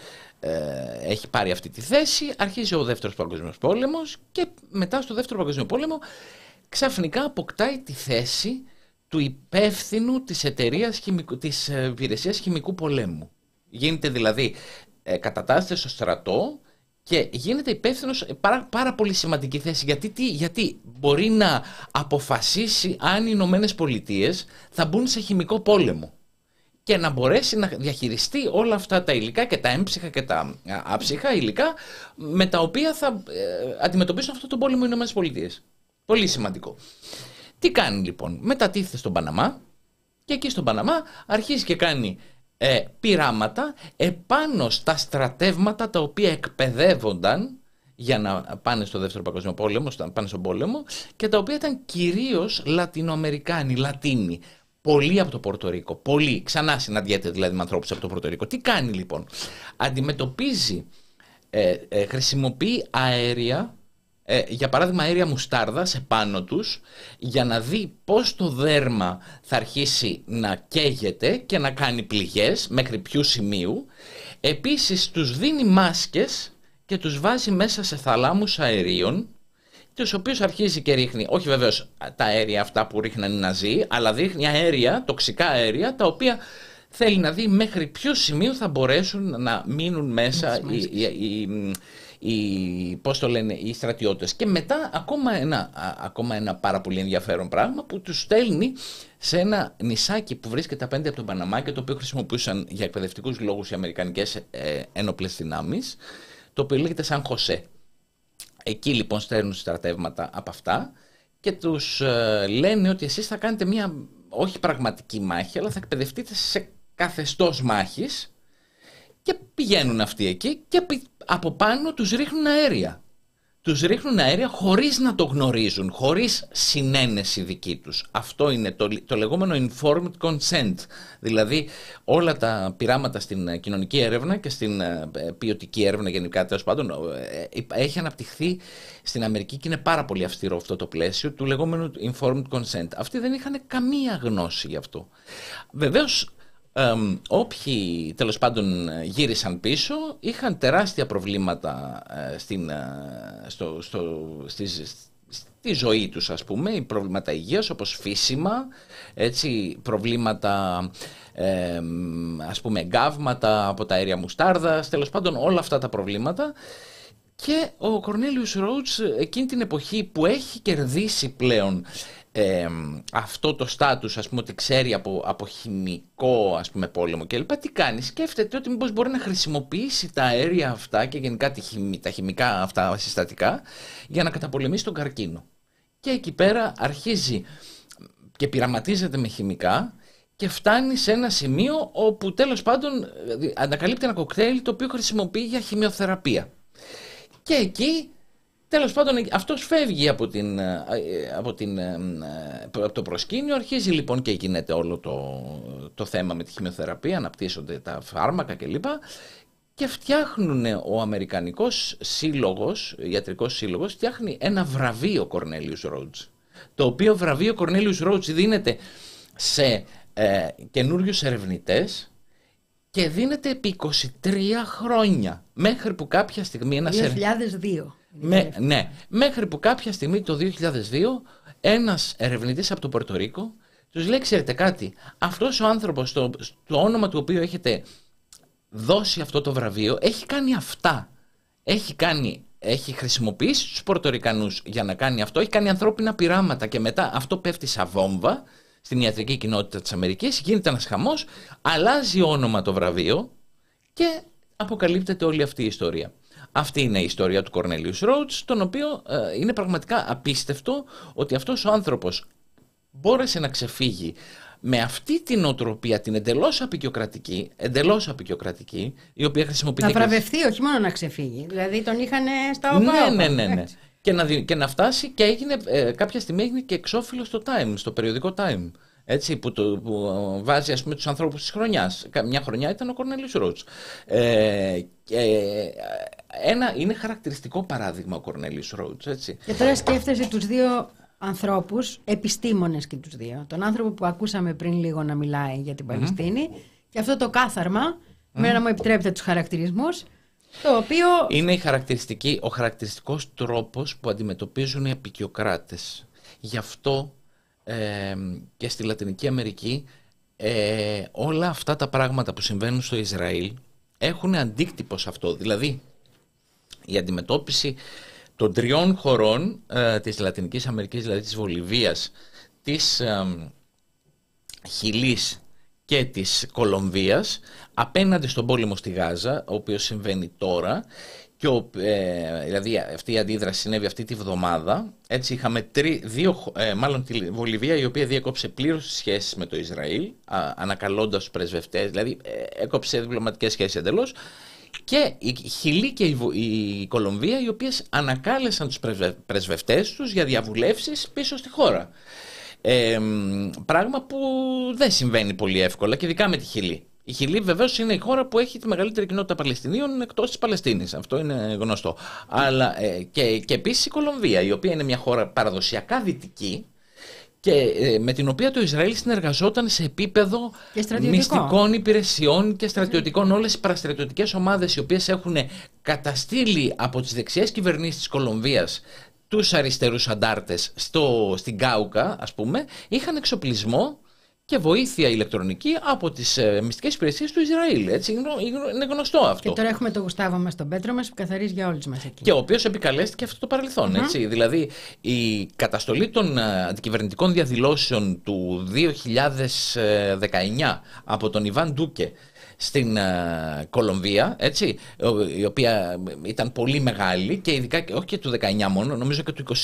[1.03, 5.67] έχει πάρει αυτή τη θέση, αρχίζει ο Δεύτερος Παγκοσμίος Πόλεμος και μετά στο Δεύτερο Παγκοσμίο
[5.67, 5.99] Πόλεμο
[6.69, 8.63] ξαφνικά αποκτάει τη θέση
[9.09, 11.03] του υπεύθυνου της εταιρείας
[11.39, 13.31] της υπηρεσίας χημικού πολέμου.
[13.71, 14.55] Γίνεται δηλαδή
[15.09, 16.61] ε, κατατάσσεται στο στρατό
[17.03, 19.85] και γίνεται υπεύθυνος πάρα, πάρα πολύ σημαντική θέση.
[19.85, 26.13] Γιατί, τι, γιατί μπορεί να αποφασίσει αν οι Ηνωμένες Πολιτείες θα μπουν σε χημικό πόλεμο
[26.83, 31.35] και να μπορέσει να διαχειριστεί όλα αυτά τα υλικά και τα έμψυχα και τα άψυχα
[31.35, 31.75] υλικά
[32.15, 35.65] με τα οποία θα ε, αντιμετωπίσουν αυτό το πόλεμο οι Ηνωμένες Πολιτείες.
[36.05, 36.77] Πολύ σημαντικό.
[37.59, 39.61] Τι κάνει λοιπόν, μετατίθεται στον Παναμά
[40.25, 42.19] και εκεί στον Παναμά αρχίζει και κάνει
[42.59, 47.59] ε, πειράματα επάνω στα στρατεύματα τα οποία εκπαιδεύονταν
[47.95, 50.85] για να πάνε στο δεύτερο παγκόσμιο πόλεμο, πάνε στον πόλεμο
[51.17, 54.41] και τα οποία ήταν κυρίως Λατινοαμερικάνοι, Λατίνοι.
[54.81, 58.47] Πολλοί από το Πορτορίκο, πολλοί, ξανά συναντιέται δηλαδή με ανθρώπους από το Πορτορίκο.
[58.47, 59.27] Τι κάνει λοιπόν,
[59.77, 60.87] αντιμετωπίζει,
[61.51, 63.78] ε, ε, χρησιμοποιεί αέρια
[64.31, 66.81] ε, για παράδειγμα αέρια μουστάρδας επάνω τους
[67.19, 72.99] για να δει πώς το δέρμα θα αρχίσει να καίγεται και να κάνει πληγές μέχρι
[72.99, 73.87] ποιου σημείου.
[74.41, 76.53] Επίσης τους δίνει μάσκες
[76.87, 79.29] και τους βάζει μέσα σε θαλάμους αερίων
[79.95, 84.13] τους οποίους αρχίζει και ρίχνει, όχι βεβαίως τα αέρια αυτά που ρίχναν οι Ναζί, αλλά
[84.13, 86.39] δείχνει αέρια, τοξικά αέρια, τα οποία
[86.89, 91.49] θέλει να δει μέχρι ποιο σημείο θα μπορέσουν να μείνουν μέσα οι, οι,
[93.03, 94.35] πώς το λένε, οι στρατιώτες.
[94.35, 98.73] Και μετά ακόμα ένα, ακόμα ένα πάρα πολύ ενδιαφέρον πράγμα που τους στέλνει
[99.19, 103.41] σε ένα νησάκι που βρίσκεται απέναντι από τον Παναμά και το οποίο χρησιμοποιούσαν για εκπαιδευτικούς
[103.41, 105.97] λόγους οι Αμερικανικές ε, ένοπλες δυνάμεις,
[106.53, 107.65] το οποίο λέγεται Σαν Χωσέ.
[108.65, 110.93] Εκεί λοιπόν στέλνουν στρατεύματα από αυτά
[111.41, 113.95] και τους ε, λένε ότι εσείς θα κάνετε μια
[114.29, 118.33] όχι πραγματική μάχη, αλλά θα εκπαιδευτείτε σε καθεστώς μάχης
[119.29, 120.87] και πηγαίνουν αυτοί εκεί και
[121.27, 123.03] από πάνω τους ρίχνουν αέρια.
[123.61, 128.07] Τους ρίχνουν αέρια χωρίς να το γνωρίζουν, χωρίς συνένεση δική τους.
[128.11, 130.75] Αυτό είναι το, το λεγόμενο informed consent.
[131.21, 131.69] Δηλαδή
[132.05, 135.09] όλα τα πειράματα στην κοινωνική έρευνα και στην ε,
[135.39, 136.91] ποιοτική έρευνα γενικά τέλος πάντων
[137.51, 138.61] ε, έχει αναπτυχθεί
[139.03, 142.89] στην Αμερική και είναι πάρα πολύ αυστηρό αυτό το πλαίσιο του λεγόμενου informed consent.
[142.97, 145.09] Αυτοί δεν είχαν καμία γνώση γι' αυτό.
[145.73, 146.31] Βεβαίως
[147.29, 152.03] όποιοι τέλος πάντων γύρισαν πίσω είχαν τεράστια προβλήματα
[152.35, 158.67] ε, στην, ε, στο, στο, στη ζωή τους ας πούμε, προβλήματα υγείας όπως φύσιμα,
[159.15, 160.83] έτσι, προβλήματα
[161.33, 161.81] ε,
[162.49, 166.53] ας πούμε εγκάβματα από τα αέρια μουστάρδας, τέλος πάντων όλα αυτά τα προβλήματα.
[167.37, 171.85] Και ο Κορνέλιους Ρότς εκείνη την εποχή που έχει κερδίσει πλέον
[173.13, 177.57] αυτό το στάτους ας πούμε ότι ξέρει από, από χημικό ας πούμε πόλεμο κλπ.
[177.57, 181.53] Τι κάνει, σκέφτεται ότι μήπως μπορεί να χρησιμοποιήσει τα αέρια αυτά και γενικά
[182.01, 183.63] τα χημικά αυτά συστατικά
[184.09, 185.45] για να καταπολεμήσει τον καρκίνο.
[186.01, 187.45] Και εκεί πέρα αρχίζει
[188.37, 189.95] και πειραματίζεται με χημικά
[190.37, 195.45] και φτάνει σε ένα σημείο όπου τέλος πάντων ε, ανακαλύπτει ένα κοκτέιλ το οποίο χρησιμοποιεί
[195.45, 196.53] για χημειοθεραπεία.
[197.43, 198.11] Και εκεί
[198.69, 200.61] Τέλος πάντων αυτός φεύγει από, την,
[201.37, 201.81] από, την,
[202.73, 205.43] από το προσκήνιο, αρχίζει λοιπόν και γίνεται όλο το,
[205.95, 208.85] το θέμα με τη χημειοθεραπεία, αναπτύσσονται τα φάρμακα κλπ.
[209.75, 216.21] Και φτιάχνουν ο Αμερικανικός σύλλογος, ιατρικός σύλλογος, φτιάχνει ένα βραβείο Κορνέλιους Ρότζ.
[216.75, 218.77] Το οποίο βραβείο Κορνέλιους Ρότζ δίνεται
[219.37, 222.11] σε ε, καινούριους ερευνητές
[222.91, 223.77] και δίνεται επί
[224.23, 225.45] 23 χρόνια.
[225.53, 227.93] Μέχρι που κάποια στιγμή ένας 2002.
[228.21, 230.51] Με, ναι, μέχρι που κάποια στιγμή το 2002
[231.61, 233.55] ένας ερευνητής από το Πορτορίκο
[233.91, 236.31] τους λέει ξέρετε κάτι, αυτός ο άνθρωπος το,
[236.67, 237.83] το όνομα του οποίου έχετε
[238.69, 241.11] δώσει αυτό το βραβείο έχει κάνει αυτά.
[241.63, 246.81] Έχει κάνει έχει χρησιμοποιήσει τους Πορτορικανούς για να κάνει αυτό, έχει κάνει ανθρώπινα πειράματα και
[246.81, 248.43] μετά αυτό πέφτει σαν βόμβα
[248.81, 251.25] στην ιατρική κοινότητα της Αμερικής, γίνεται ένας χαμός,
[251.61, 253.31] αλλάζει όνομα το βραβείο
[253.93, 254.23] και
[254.57, 256.13] αποκαλύπτεται όλη αυτή η ιστορία.
[256.53, 260.85] Αυτή είναι η ιστορία του Κορνέλιους Ρότς, τον οποίο ε, είναι πραγματικά απίστευτο
[261.15, 262.27] ότι αυτός ο άνθρωπος
[262.91, 264.15] μπόρεσε να ξεφύγει
[264.61, 269.93] με αυτή την οτροπία, την εντελώς απεικιοκρατική, εντελώς απεικιοκρατική, η οποία χρησιμοποιείται...
[269.93, 271.47] Να βραβευτεί, όχι μόνο να ξεφύγει.
[271.49, 272.25] Δηλαδή τον είχαν
[272.55, 273.11] στα όπα.
[273.11, 273.65] Ναι, ναι, ναι, ναι.
[274.01, 277.73] Και να, και να φτάσει και έγινε, ε, κάποια στιγμή έγινε και εξώφυλλος στο Time,
[277.75, 278.71] στο περιοδικό Time
[279.11, 282.07] έτσι, που, το, που βάζει ας πούμε τους ανθρώπους της χρονιάς.
[282.25, 283.65] Μια χρονιά ήταν ο Κορνέλης Ρότς.
[284.07, 284.79] Ε,
[286.43, 289.07] ένα, είναι χαρακτηριστικό παράδειγμα ο Κορνέλης Ρότς.
[289.07, 289.39] Έτσι.
[289.47, 293.45] Και τώρα σκέφτεσαι τους δύο ανθρώπους, επιστήμονες και τους δύο.
[293.47, 296.49] Τον άνθρωπο που ακούσαμε πριν λίγο να μιλάει για την Παλαιστίνη
[296.89, 298.01] και αυτό το κάθαρμα, mm.
[298.33, 300.03] με να μου επιτρέπετε τους χαρακτηρισμούς,
[300.63, 301.07] το οποίο...
[301.29, 306.07] Είναι η χαρακτηριστική, ο χαρακτηριστικός τρόπος που αντιμετωπίζουν οι επικιοκράτες.
[306.41, 307.13] Γι' αυτό
[308.57, 309.85] και στη Λατινική Αμερική
[310.37, 313.53] ε, όλα αυτά τα πράγματα που συμβαίνουν στο Ισραήλ
[313.99, 315.35] έχουν αντίκτυπο σε αυτό.
[315.35, 315.83] Δηλαδή
[316.85, 317.77] η αντιμετώπιση
[318.37, 322.13] των τριών χωρών ε, της Λατινικής Αμερικής, δηλαδή της Βολιβίας,
[322.63, 323.51] της ε,
[324.69, 325.43] Χιλής
[325.85, 327.41] και της Κολομβίας
[327.75, 330.85] απέναντι στον πόλεμο στη Γάζα, ο οποίος συμβαίνει τώρα
[331.39, 334.93] και ο, ε, δηλαδή αυτή η αντίδραση συνέβη αυτή τη βδομάδα.
[335.07, 339.47] Έτσι είχαμε τρι, δύο, ε, μάλλον τη Βολιβία η οποία διέκοψε πλήρως τις σχέσεις με
[339.47, 344.15] το Ισραήλ, α, ανακαλώντας τους πρεσβευτές, δηλαδή ε, έκοψε διπλωματικές σχέσεις εντελώς.
[344.85, 346.19] Και η Χιλή και η,
[346.81, 348.81] η Κολομβία οι οποίες ανακάλεσαν τους
[349.27, 351.91] πρεσβευτές τους για διαβουλεύσεις πίσω στη χώρα.
[352.61, 352.99] Ε,
[353.67, 354.19] πράγμα που
[354.75, 356.87] δεν συμβαίνει πολύ εύκολα και ειδικά με τη Χιλή.
[357.09, 360.95] Η Χιλή βεβαίως είναι η χώρα που έχει τη μεγαλύτερη κοινότητα Παλαιστινίων εκτός της Παλαιστίνης.
[360.95, 361.97] Αυτό είναι γνωστό.
[362.29, 366.67] Αλλά ε, και, και επίσης η Κολομβία, η οποία είναι μια χώρα παραδοσιακά δυτική
[367.41, 370.53] και ε, με την οποία το Ισραήλ συνεργαζόταν σε επίπεδο
[371.01, 373.31] μυστικών υπηρεσιών και στρατιωτικών.
[373.31, 375.37] Όλες οι παραστρατιωτικές ομάδες οι οποίες έχουν
[375.83, 378.83] καταστήλει από τις δεξιές κυβερνήσεις της Κολομβίας
[379.29, 380.73] τους αριστερούς αντάρτες
[381.35, 383.99] στην Κάουκα, ας πούμε, είχαν εξοπλισμό
[384.49, 387.89] και βοήθεια ηλεκτρονική από τις ε, μυστικές υπηρεσίες του Ισραήλ.
[387.89, 389.49] Έτσι, είναι γνωστό αυτό.
[389.49, 392.23] Και τώρα έχουμε τον Γουστάβο μας τον Πέτρο μας που καθαρίζει για όλους μας εκεί.
[392.23, 394.71] Και ο οποίος επικαλέστηκε αυτό το παρελθον Έτσι, δηλαδή
[395.01, 398.89] η καταστολή των ε, αντικυβερνητικών διαδηλώσεων του 2019
[401.05, 402.13] από τον Ιβάν Ντούκε
[402.61, 404.79] στην uh, Κολομβία, έτσι,
[405.37, 409.45] η οποία ήταν πολύ μεγάλη και ειδικά όχι και του 19 μόνο, νομίζω και του
[409.49, 409.55] 21,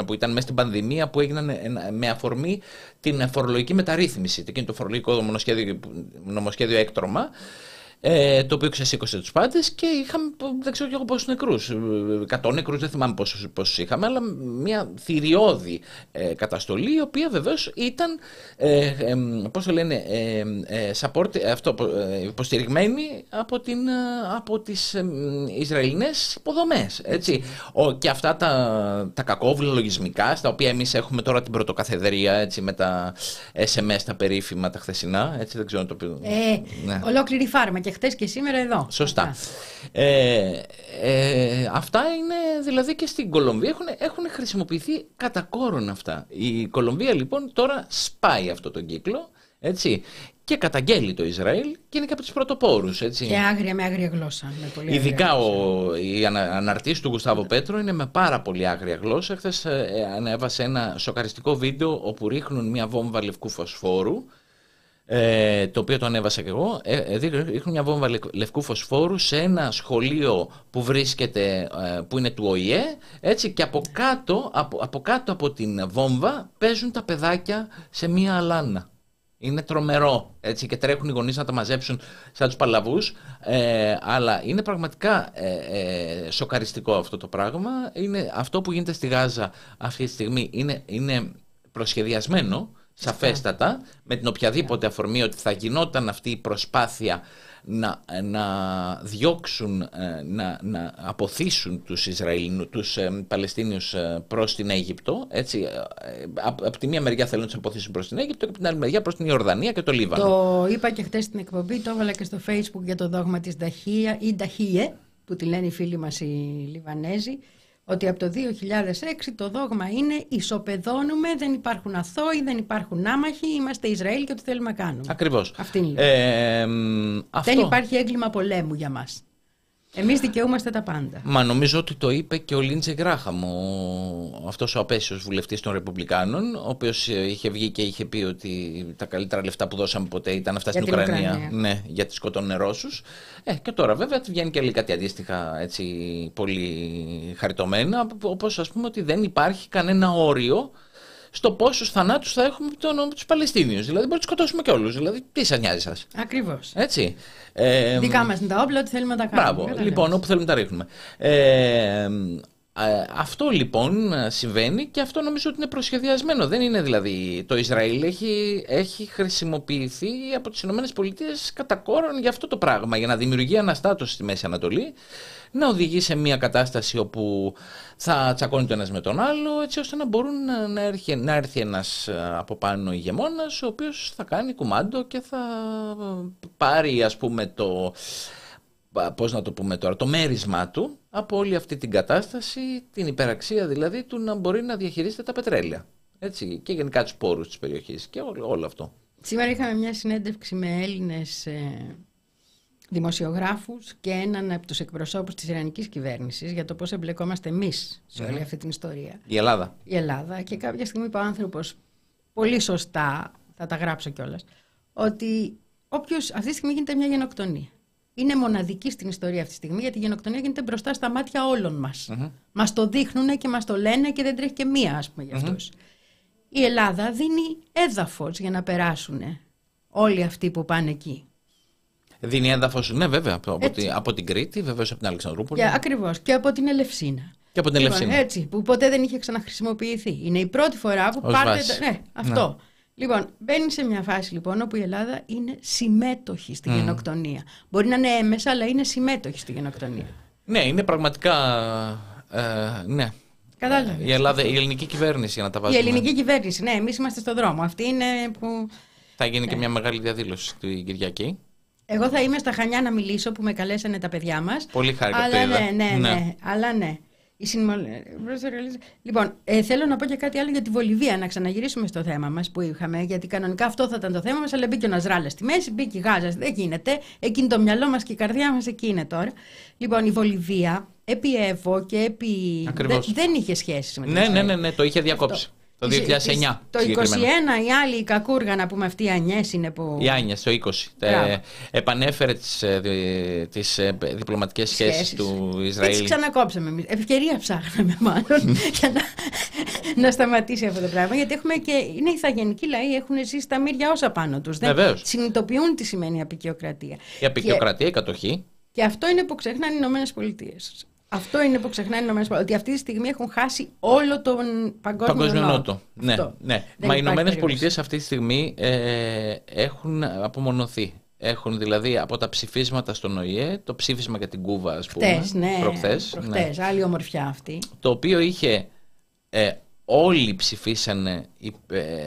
[0.00, 1.50] 20-21 που ήταν μέσα στην πανδημία που έγιναν
[1.92, 2.60] με αφορμή
[3.00, 5.78] την φορολογική μεταρρύθμιση, εκείνο το φορολογικό νομοσχέδιο,
[6.24, 7.30] νομοσχέδιο έκτρωμα,
[8.00, 10.30] ε, το οποίο ξεσήκωσε τους πάντες και είχαμε,
[10.62, 11.72] δεν ξέρω και εγώ πόσους νεκρούς,
[12.42, 14.20] 100 νεκρούς, δεν θυμάμαι πόσους, πόσους είχαμε, αλλά
[14.62, 15.80] μια θηριώδη
[16.12, 18.18] ε, καταστολή, η οποία βεβαίως ήταν,
[18.56, 19.14] ε, ε,
[19.52, 21.74] πώς το λένε, ε, ε support, αυτό,
[22.10, 23.78] ε, υποστηριγμένη από, την,
[24.36, 24.96] από τις
[25.58, 27.42] Ισραηλινές υποδομές, έτσι.
[27.72, 32.60] Ο, και αυτά τα, τα κακόβουλα λογισμικά, στα οποία εμείς έχουμε τώρα την πρωτοκαθεδρία, έτσι,
[32.60, 33.14] με τα
[33.54, 36.06] SMS, τα περίφημα, τα χθεσινά, έτσι, δεν ξέρω το πει.
[36.22, 37.00] Ε, ναι.
[37.04, 38.86] Ολόκληρη φάρμα και χτες και σήμερα εδώ.
[38.90, 39.36] Σωστά.
[39.92, 40.60] Ε,
[41.02, 46.26] ε, αυτά είναι δηλαδή και στην Κολομβία έχουν, έχουν χρησιμοποιηθεί κατά κόρον αυτά.
[46.28, 49.30] Η Κολομβία λοιπόν τώρα σπάει αυτό τον κύκλο
[49.60, 50.02] έτσι,
[50.48, 52.98] και καταγγέλει το Ισραήλ και είναι και από τους πρωτοπόρους.
[52.98, 54.52] Και άγρια με άγρια γλώσσα.
[54.60, 59.36] Με πολύ Ειδικά ο, η αναρτήση του Γουστάβο Πέτρο είναι με πάρα πολύ άγρια γλώσσα.
[59.36, 64.24] Χθες ε, ανέβασε ένα σοκαριστικό βίντεο όπου ρίχνουν μια βόμβα λευκού φωσφόρου
[65.10, 69.36] ε, το οποίο το ανέβασα και εγώ, ε, ε ρίχνουν μια βόμβα λευκού φωσφόρου σε
[69.36, 72.82] ένα σχολείο που βρίσκεται, ε, που είναι του ΟΗΕ,
[73.20, 78.36] έτσι, και από κάτω, από, από κάτω από την βόμβα παίζουν τα παιδάκια σε μια
[78.36, 78.90] αλάνα.
[79.38, 82.00] Είναι τρομερό έτσι, και τρέχουν οι γονείς να τα μαζέψουν
[82.32, 83.14] σαν τους παλαβούς.
[83.40, 85.56] Ε, αλλά είναι πραγματικά ε,
[86.26, 87.70] ε, σοκαριστικό αυτό το πράγμα.
[87.92, 91.32] Είναι, αυτό που γίνεται στη Γάζα αυτή τη στιγμή είναι, είναι
[91.72, 97.22] προσχεδιασμένο σαφέστατα με την οποιαδήποτε αφορμή ότι θα γινόταν αυτή η προσπάθεια
[97.64, 98.44] να, να
[99.02, 99.88] διώξουν, ε,
[100.24, 105.26] να, να αποθήσουν τους Ισραηλινούς, τους ε, Παλαιστίνιους ε, προς την Αίγυπτο.
[105.28, 105.66] Έτσι,
[106.34, 108.66] από, από τη μία μεριά θέλουν να τους αποθήσουν προς την Αίγυπτο και από την
[108.66, 110.22] άλλη μεριά προς την Ιορδανία και το Λίβανο.
[110.22, 113.56] Το είπα και χτες στην εκπομπή, το έβαλα και στο facebook για το δόγμα της
[113.56, 114.92] Νταχία ή Νταχίε,
[115.24, 117.38] που τη λένε οι φίλοι μας οι Λιβανέζοι,
[117.88, 118.30] ότι από το
[119.28, 124.42] 2006 το δόγμα είναι ισοπεδώνουμε, δεν υπάρχουν αθώοι, δεν υπάρχουν άμαχοι, είμαστε Ισραήλ και ό,τι
[124.42, 125.04] θέλουμε να κάνουμε.
[125.08, 125.54] Ακριβώς.
[125.56, 126.62] Αυτή είναι ε,
[127.30, 127.52] αυτό...
[127.54, 129.22] Δεν υπάρχει έγκλημα πολέμου για μας.
[129.94, 131.20] Εμείς δικαιούμαστε τα πάντα.
[131.24, 135.72] Μα νομίζω ότι το είπε και ο Λίντζε Γκράχαμ, ο, αυτός ο απέσιος βουλευτής των
[135.72, 140.06] Ρεπουμπλικάνων, ο οποίος ε, είχε βγει και είχε πει ότι τα καλύτερα λεφτά που δώσαμε
[140.08, 141.48] ποτέ ήταν αυτά στην Ουκρανία, Ουκρανία.
[141.52, 143.02] Ναι, για τις σκοτώνουν Ρώσους.
[143.44, 145.84] Ε, και τώρα βέβαια βγαίνει και κάτι αντίστοιχα έτσι,
[146.34, 150.70] πολύ χαριτωμένα, όπως ας πούμε ότι δεν υπάρχει κανένα όριο
[151.30, 152.70] στο πόσους θανάτους θα έχουμε
[153.02, 153.86] από τους Παλαιστίνιους.
[153.86, 154.96] Δηλαδή, μπορεί να τους σκοτώσουμε και όλους.
[154.96, 156.72] Δηλαδή, τι σας νοιάζει σας; Ακριβώς.
[156.74, 157.16] Έτσι.
[157.52, 159.62] Ε, Δικά μας είναι τα όπλα, ό,τι θέλουμε να τα κάνουμε.
[159.64, 159.82] Μπράβο.
[159.84, 160.86] Λοιπόν, όπου θέλουμε να τα ρίχνουμε.
[161.18, 162.08] Ε,
[163.16, 166.46] αυτό λοιπόν συμβαίνει και αυτό νομίζω ότι είναι προσχεδιασμένο.
[166.46, 167.44] Δεν είναι δηλαδή.
[167.48, 171.04] Το Ισραήλ έχει, έχει χρησιμοποιηθεί από τις ΗΠΑ
[171.54, 174.94] κατά κόρον για αυτό το πράγμα, για να δημιουργεί αναστάτωση στη Μέση Ανατολή
[175.50, 177.54] να οδηγεί σε μια κατάσταση όπου
[177.96, 180.34] θα τσακώνει το ένας με τον άλλο έτσι ώστε να μπορούν
[180.72, 185.20] να, έρθει, να έρθει ένας ε, από πάνω ηγεμόνας ο οποίος θα κάνει κουμάντο και
[185.20, 185.38] θα
[186.56, 187.94] πάρει ας πούμε το
[189.14, 192.60] πώς να το πούμε τώρα, το μέρισμά του από όλη αυτή την κατάσταση,
[192.92, 195.86] την υπεραξία δηλαδή του να μπορεί να διαχειρίζεται τα πετρέλαια.
[196.18, 198.92] Έτσι, και γενικά τους πόρους της περιοχής και όλο, όλο αυτό.
[199.20, 201.96] Σήμερα είχαμε μια συνέντευξη με Έλληνες ε,
[202.88, 208.22] δημοσιογράφους και έναν από τους εκπροσώπους της Ιρανικής κυβέρνησης για το πώς εμπλεκόμαστε εμείς σε
[208.22, 209.20] όλη αυτή την ιστορία.
[209.26, 209.76] Η Ελλάδα.
[209.84, 211.74] Η Ελλάδα και κάποια στιγμή είπε ο άνθρωπος
[212.32, 214.44] πολύ σωστά, θα τα γράψω κιόλας,
[214.92, 215.58] ότι
[215.88, 217.68] όποιος αυτή τη στιγμή γίνεται μια γενοκτονία.
[218.18, 221.74] Είναι μοναδική στην ιστορία αυτή τη στιγμή γιατί η γενοκτονία γίνεται μπροστά στα μάτια όλων
[221.74, 222.08] μας.
[222.10, 222.30] Mm-hmm.
[222.52, 225.36] Μας το δείχνουν και μας το λένε και δεν τρέχει και μία ας πούμε για
[225.36, 225.70] αυτούς.
[226.48, 229.20] Η Ελλάδα δίνει έδαφος για να περάσουν
[229.88, 231.24] όλοι αυτοί που πάνε εκεί.
[232.20, 233.40] Δίνει έδαφος, ναι, βέβαια.
[233.46, 235.64] Από, την, από την Κρήτη, βεβαίως από την Αλεξανδρούπολη.
[235.64, 236.20] Ακριβώς.
[236.20, 237.32] Και από την Ελευσίνα.
[237.52, 238.20] Και από την λοιπόν, Ελευσίνα.
[238.20, 240.20] Έτσι, που ποτέ δεν είχε ξαναχρησιμοποιηθεί.
[240.22, 241.60] Είναι η πρώτη φορά που πάρτε.
[241.80, 242.48] Ναι, αυτό.
[242.48, 242.64] Ναι.
[243.00, 246.74] Λοιπόν, μπαίνει σε μια φάση λοιπόν όπου η Ελλάδα είναι συμμέτοχη στη mm.
[246.74, 247.42] γενοκτονία.
[247.68, 250.06] Μπορεί να είναι έμεσα, αλλά είναι συμμέτοχη στη γενοκτονία.
[250.44, 251.34] Ναι, είναι πραγματικά.
[252.30, 252.42] Ε,
[252.86, 253.12] ναι.
[253.58, 254.06] Κατάλαβες.
[254.06, 255.84] Η, Ελλάδα, η ελληνική κυβέρνηση, για να τα βάζουμε.
[255.84, 257.62] Η ελληνική κυβέρνηση, ναι, εμείς είμαστε στον δρόμο.
[257.62, 258.04] Αυτή είναι
[258.40, 258.68] που.
[259.16, 259.58] Θα γίνει και ναι.
[259.58, 261.38] μια μεγάλη διαδήλωση την Κυριακή.
[261.86, 264.66] Εγώ θα είμαι στα Χανιά να μιλήσω που με καλέσανε τα παιδιά μας.
[264.72, 266.98] Πολύ χάρηκα Αλλά ναι, ναι, ναι, ναι, αλλά ναι.
[267.40, 267.48] Η
[269.02, 272.28] Λοιπόν, ε, θέλω να πω και κάτι άλλο για τη Βολιβία, να ξαναγυρίσουμε στο θέμα
[272.28, 275.32] μας που είχαμε, γιατί κανονικά αυτό θα ήταν το θέμα μας, αλλά μπήκε ο Ναζράλας
[275.32, 277.00] στη μέση, μπήκε η Γάζα, δεν γίνεται.
[277.18, 279.32] Εκείνη το μυαλό μας και η καρδιά μας εκεί είναι τώρα.
[279.76, 282.68] Λοιπόν, η Βολιβία επί Εύω και επί.
[282.74, 285.50] Δεν, δεν είχε σχέσεις με την Ναι, ναι, ναι, ναι, το είχε διακόψει.
[285.78, 286.58] Το 2009.
[286.70, 289.98] Το 2021 η άλλη η κακούργα να πούμε αυτή η Ανιές είναι που...
[290.00, 290.70] Η Άνιες το 20.
[290.98, 291.36] Ε,
[291.70, 295.90] επανέφερε τις, ε, τις ε, διπλωματικές σχέσεις, σχέσεις του Ισραήλ.
[295.90, 296.84] Έτσι ξανακόψαμε εμείς.
[296.88, 299.00] Ευκαιρία ψάχναμε μάλλον για να,
[300.02, 301.14] να σταματήσει αυτό το πράγμα.
[301.14, 304.58] Γιατί έχουμε και, είναι ηθαγενικοί λαοί, έχουν ζήσει τα μύρια όσα πάνω τους.
[304.58, 306.96] Δεν συνειδητοποιούν τι σημαίνει η απεικιοκρατία.
[307.20, 308.44] Η απεικιοκρατία, η κατοχή.
[308.72, 310.86] Και αυτό είναι που ξεχνάνε οι Ηνωμένες Πολιτείες.
[311.08, 312.38] Αυτό είναι που ξεχνάνε οι ΗΠΑ.
[312.38, 314.36] Ότι αυτή τη στιγμή έχουν χάσει όλο τον
[314.80, 315.80] παγκόσμιο, παγκόσμιο νότο.
[315.94, 316.64] Ναι, ναι.
[316.78, 320.94] Μα οι Ηνωμένες Πολιτείες αυτή τη στιγμή ε, έχουν απομονωθεί.
[321.20, 325.06] Έχουν δηλαδή από τα ψηφίσματα στον ΟΗΕ, το ψήφισμα για την Κούβα, ας πούμε.
[325.06, 325.56] Χτες, ναι.
[325.60, 326.50] Προχθές, ναι.
[326.58, 327.58] άλλη ομορφιά αυτή.
[327.80, 328.66] Το οποίο είχε.
[329.30, 329.50] Ε,
[329.84, 331.26] όλοι ψηφίσανε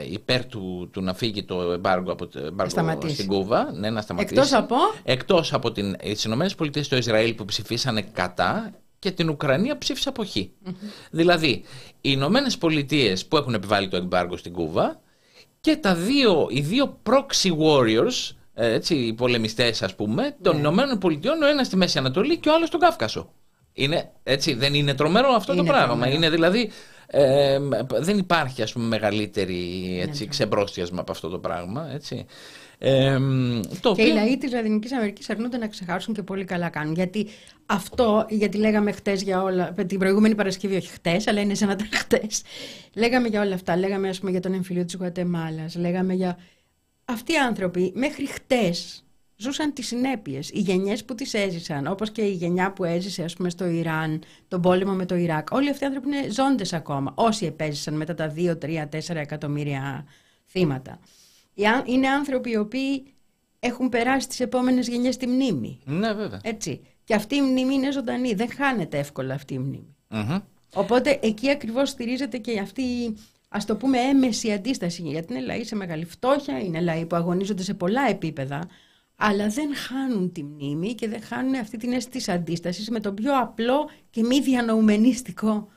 [0.10, 3.72] υπέρ του, του να φύγει το εμπάργκο από το εμπάργκο στην Κούβα.
[3.74, 4.34] Ναι, να σταματήσει.
[4.34, 8.72] Εκτός από, Εκτός από την, τις ΗΠΑ και το Ισραήλ που ψηφίσανε κατά
[9.02, 10.12] και την Ουκρανία ψήφισε
[11.12, 11.64] Δηλαδή, οι
[12.02, 15.02] Ηνωμένες Πολιτείες που έχουν επιβάλει το εμπάργκο στην Κούβα
[15.62, 20.56] και τα δύο, οι δύο proxy warriors, ε, έτσι, οι πολεμιστές, ας πούμε, των yeah.
[20.56, 20.62] Ναι.
[20.62, 23.32] Ηνωμένων Πολιτειών, ο ένας στη Μέση Ανατολή και ο άλλος στον Κάφκασο.
[23.74, 25.88] Είναι, έτσι, δεν είναι τρομερό αυτό το πράγμα.
[25.88, 26.12] Τρομερό.
[26.12, 26.72] Είναι δηλαδή.
[27.08, 31.92] Ε, δεν υπάρχει ας πούμε μεγαλύτερη έτσι, ναι, ξεμπρόστιασμα από αυτό το πράγμα.
[31.94, 32.26] Έτσι.
[32.84, 33.20] Ε,
[33.80, 36.94] το και οι λαοί της Λατινικής Αμερικής αρνούνται να ξεχάσουν και πολύ καλά κάνουν.
[36.94, 37.28] Γιατί
[37.66, 41.74] αυτό, γιατί λέγαμε χτες για όλα, την προηγούμενη Παρασκευή, όχι χτες, αλλά είναι σαν να
[41.74, 42.44] ήταν χτες.
[42.94, 43.78] Λέγαμε για όλα αυτά.
[43.78, 45.76] Λέγαμε, ας πούμε, για τον εμφυλίο της Γουατεμάλας.
[45.76, 46.38] Λέγαμε για
[47.06, 49.04] αυτοί οι άνθρωποι μέχρι χτες
[49.36, 50.50] ζούσαν τις συνέπειες.
[50.50, 54.24] Οι γενιές που τις έζησαν, όπως και η γενιά που έζησε ας πούμε, στο Ιράν,
[54.48, 58.14] τον πόλεμο με το Ιράκ, όλοι αυτοί οι άνθρωποι είναι ζώντες ακόμα, όσοι επέζησαν μετά
[58.14, 60.06] τα 2, 3, 4 εκατομμύρια
[60.48, 61.00] θύματα.
[61.86, 63.04] Είναι άνθρωποι οι οποίοι
[63.60, 65.80] έχουν περάσει τις επόμενες γενιές τη μνήμη.
[65.86, 66.40] Ναι, βέβαια.
[66.44, 66.82] Έτσι.
[67.04, 68.34] Και αυτή η μνήμη είναι ζωντανή.
[68.34, 69.96] Δεν χάνεται εύκολα αυτή η μνημη
[70.74, 72.84] Οπότε εκεί ακριβώς στηρίζεται και αυτή
[73.50, 77.64] ας το πούμε έμεση αντίσταση γιατί είναι λαοί σε μεγάλη φτώχεια, είναι λαοί που αγωνίζονται
[77.64, 78.68] σε πολλά επίπεδα
[79.16, 83.16] αλλά δεν χάνουν τη μνήμη και δεν χάνουν αυτή την αίσθηση της αντίστασης με τον
[83.16, 85.68] πιο απλό και μη διανοουμενίστικο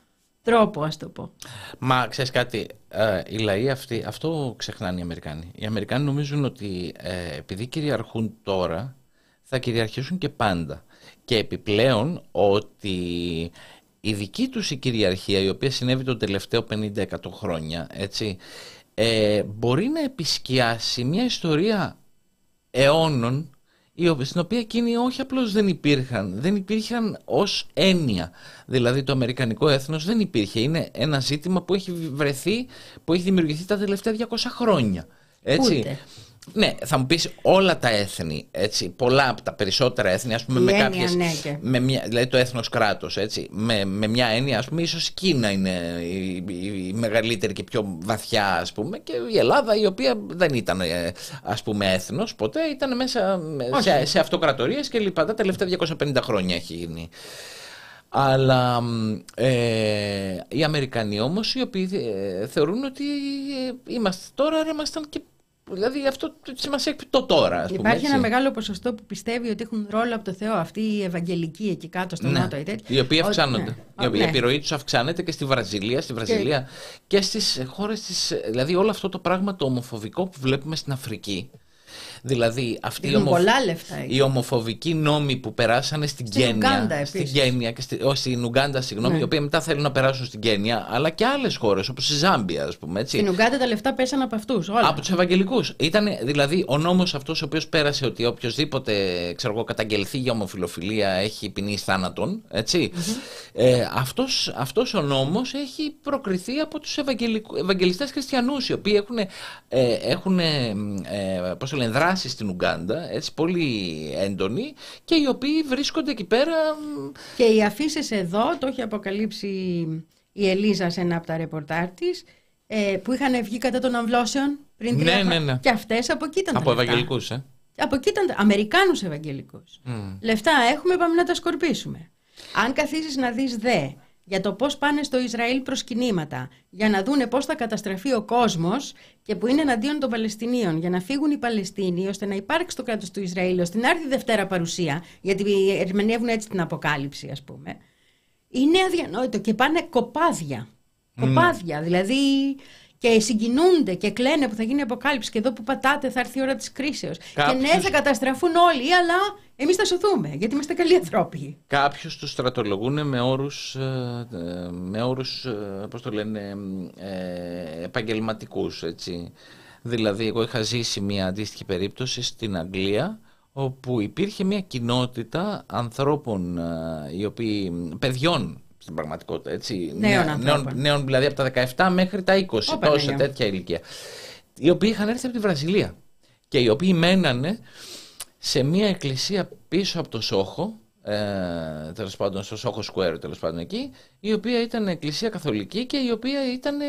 [0.45, 1.31] τρόπο, ας το πω.
[1.79, 5.51] Μα ξέρεις κάτι, ε, οι λαοί αυτοί, αυτό ξεχνάνε οι Αμερικάνοι.
[5.55, 8.95] Οι Αμερικάνοι νομίζουν ότι ε, επειδή κυριαρχούν τώρα,
[9.43, 10.83] θα κυριαρχήσουν και πάντα.
[11.25, 12.97] Και επιπλέον ότι
[14.01, 18.37] η δική τους η κυριαρχία, η οποία συνέβη τον τελευταίο 50-100 χρόνια, έτσι,
[18.93, 21.97] ε, μπορεί να επισκιάσει μια ιστορία
[22.71, 23.54] αιώνων
[24.21, 28.31] στην οποία εκείνοι όχι απλώς δεν υπήρχαν, δεν υπήρχαν ως έννοια.
[28.65, 30.59] Δηλαδή το αμερικανικό έθνος δεν υπήρχε.
[30.59, 32.67] Είναι ένα ζήτημα που έχει βρεθεί,
[33.03, 35.07] που έχει δημιουργηθεί τα τελευταία 200 χρόνια.
[35.43, 35.77] Έτσι.
[35.77, 35.99] Ούτε.
[36.53, 40.59] Ναι, θα μου πεις όλα τα έθνη, έτσι, πολλά από τα περισσότερα έθνη, ας πούμε,
[40.59, 41.31] με κάποιες, ναι,
[41.61, 45.13] με μια, δηλαδή το έθνος κράτος, έτσι, με, με μια έννοια, ας πούμε, ίσως η
[45.13, 50.13] Κίνα είναι η, η, μεγαλύτερη και πιο βαθιά, ας πούμε, και η Ελλάδα, η οποία
[50.27, 51.11] δεν ήταν, ε,
[51.43, 53.41] ας πούμε, έθνος, ποτέ ήταν μέσα
[53.79, 55.67] σε, σε αυτοκρατορίες και λοιπά, τα τελευταία
[55.97, 57.09] 250 χρόνια έχει γίνει.
[58.09, 58.81] Αλλά
[59.35, 63.03] ε, οι Αμερικανοί όμως, οι οποίοι ε, θεωρούν ότι
[63.67, 65.21] ε, είμαστε τώρα, ήμασταν και
[65.71, 67.61] Δηλαδή αυτό σημασία έχει το τώρα.
[67.61, 70.81] Ας πούμε, Υπάρχει ένα μεγάλο ποσοστό που πιστεύει ότι έχουν ρόλο από το Θεό αυτοί
[70.81, 72.39] οι Ευαγγελικοί εκεί κάτω στο ναι.
[72.39, 72.57] Νότο.
[72.87, 73.75] Οι οποίοι αυξάνονται.
[74.01, 74.05] Ναι.
[74.05, 74.23] Η ναι.
[74.23, 78.33] επιρροή τους αυξάνεται και στη Βραζιλία, στη Βραζιλία και, και στις χώρες της.
[78.49, 81.49] Δηλαδή όλο αυτό το πράγμα το ομοφοβικό που βλέπουμε στην Αφρική.
[82.21, 83.41] Δηλαδή αυτοί οι, ομοφ...
[84.07, 87.99] οι ομοφοβικοί νόμοι που περάσανε στην, στην Κένια, στην Κένια και στη...
[88.03, 89.19] όχι, στην Ουγκάντα, συγγνώμη, ναι.
[89.19, 92.65] οι οποίοι μετά θέλουν να περάσουν στην Κένια, αλλά και άλλες χώρες όπως η Ζάμπια,
[92.65, 92.99] ας πούμε.
[92.99, 93.17] Έτσι.
[93.17, 94.69] Στην Ουγκάντα τα λεφτά πέσαν από αυτούς.
[94.69, 95.73] Από τους Ευαγγελικούς.
[95.77, 98.93] Ήταν δηλαδή ο νόμος αυτός ο οποίος πέρασε ότι οποιοδήποτε
[99.35, 102.41] ξέρω εγώ, καταγγελθεί για ομοφιλοφιλία έχει ποινή θάνατον.
[102.49, 102.91] Έτσι.
[102.95, 103.51] Mm-hmm.
[103.53, 106.97] Ε, αυτός, αυτός ο νόμος έχει προκριθεί από τους
[107.59, 109.27] ευαγγελιστές χριστιανούς οι οποίοι έχουν, ε,
[110.01, 110.75] έχουν ε,
[111.57, 114.73] πώς το λένε, δράση στην Ουγκάντα, έτσι πολύ έντονη
[115.03, 116.55] και οι οποίοι βρίσκονται εκεί πέρα.
[117.37, 119.47] Και οι αφήσεις εδώ, το έχει αποκαλύψει
[120.31, 122.23] η Ελίζα σε ένα από τα ρεπορτάρ της,
[122.67, 125.59] ε, που είχαν βγει κατά των αμβλώσεων πριν ναι, ναι, ναι.
[125.61, 127.45] Και αυτές από εκεί ήταν Από Ευαγγελικούς, ε.
[127.77, 129.81] Από εκεί ήταν Αμερικάνους Ευαγγελικούς.
[129.87, 130.17] Mm.
[130.21, 132.11] Λεφτά έχουμε, πάμε να τα σκορπίσουμε.
[132.65, 133.87] Αν καθίσεις να δεις δε
[134.27, 138.93] για το πώς πάνε στο Ισραήλ προσκυνήματα, για να δούνε πώς θα καταστραφεί ο κόσμος
[139.21, 142.83] και που είναι εναντίον των Παλαιστινίων, για να φύγουν οι Παλαιστίνοι, ώστε να υπάρξει το
[142.83, 147.77] κράτος του Ισραήλ, ώστε να έρθει Δευτέρα παρουσία, γιατί ερμηνεύουν έτσι την αποκάλυψη ας πούμε,
[148.49, 150.67] είναι αδιανόητο και πάνε κοπάδια.
[151.19, 152.15] Κοπάδια, δηλαδή
[153.05, 156.41] και συγκινούνται και κλαίνε που θα γίνει αποκάλυψη και εδώ που πατάτε θα έρθει η
[156.41, 157.17] ώρα της κρίσεως.
[157.17, 159.13] Και ναι θα καταστραφούν όλοι, αλλά
[159.55, 161.57] εμείς θα σωθούμε, γιατί είμαστε καλοί ανθρώποι.
[161.67, 166.55] Κάποιους τους στρατολογούν με όρους, ε, ε, με όρους ε, πώς το λένε,
[167.83, 169.33] επαγγελματικούς, έτσι.
[169.81, 173.19] Δηλαδή, εγώ είχα ζήσει μια αντίστοιχη περίπτωση στην Αγγλία,
[173.51, 176.59] όπου υπήρχε μια κοινότητα ανθρώπων,
[177.17, 179.51] οι οποίοι, παιδιών στην πραγματικότητα.
[179.51, 179.91] Έτσι.
[179.95, 183.79] Νέων, νέων, νέων, δηλαδή από τα 17 μέχρι τα 20, τόσα τέτοια ηλικία.
[184.57, 185.95] Οι οποίοι είχαν έρθει από τη Βραζιλία
[186.47, 187.59] και οι οποίοι μένανε
[188.37, 191.15] σε μια εκκλησία πίσω από το Σόχο, ε,
[191.93, 196.11] τέλος πάντων στο Σόχο Square, τέλος πάντων εκεί, η οποία ήταν εκκλησία καθολική και η
[196.11, 196.85] οποία ήταν, ε,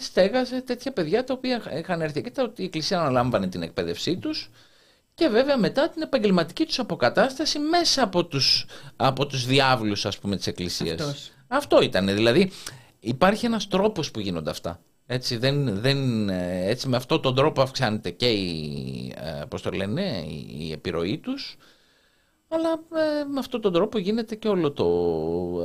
[0.00, 4.50] στέγαζε τέτοια παιδιά τα οποία είχαν έρθει και η εκκλησία αναλάμβανε την εκπαίδευσή τους
[5.16, 10.36] και βέβαια μετά την επαγγελματική τους αποκατάσταση μέσα από τους, από τους διάβλους ας πούμε
[10.36, 11.32] της Εκκλησίας.
[11.48, 12.06] Αυτός ήταν.
[12.06, 12.50] Δηλαδή
[13.00, 14.80] υπάρχει ένας τρόπος που γίνονται αυτά.
[15.06, 20.24] Έτσι, δεν, δεν, έτσι με αυτόν τον τρόπο αυξάνεται και η, ε, πώς το λένε,
[20.58, 21.56] η επιρροή τους
[22.48, 24.86] αλλά ε, με αυτόν τον τρόπο γίνεται και όλο το,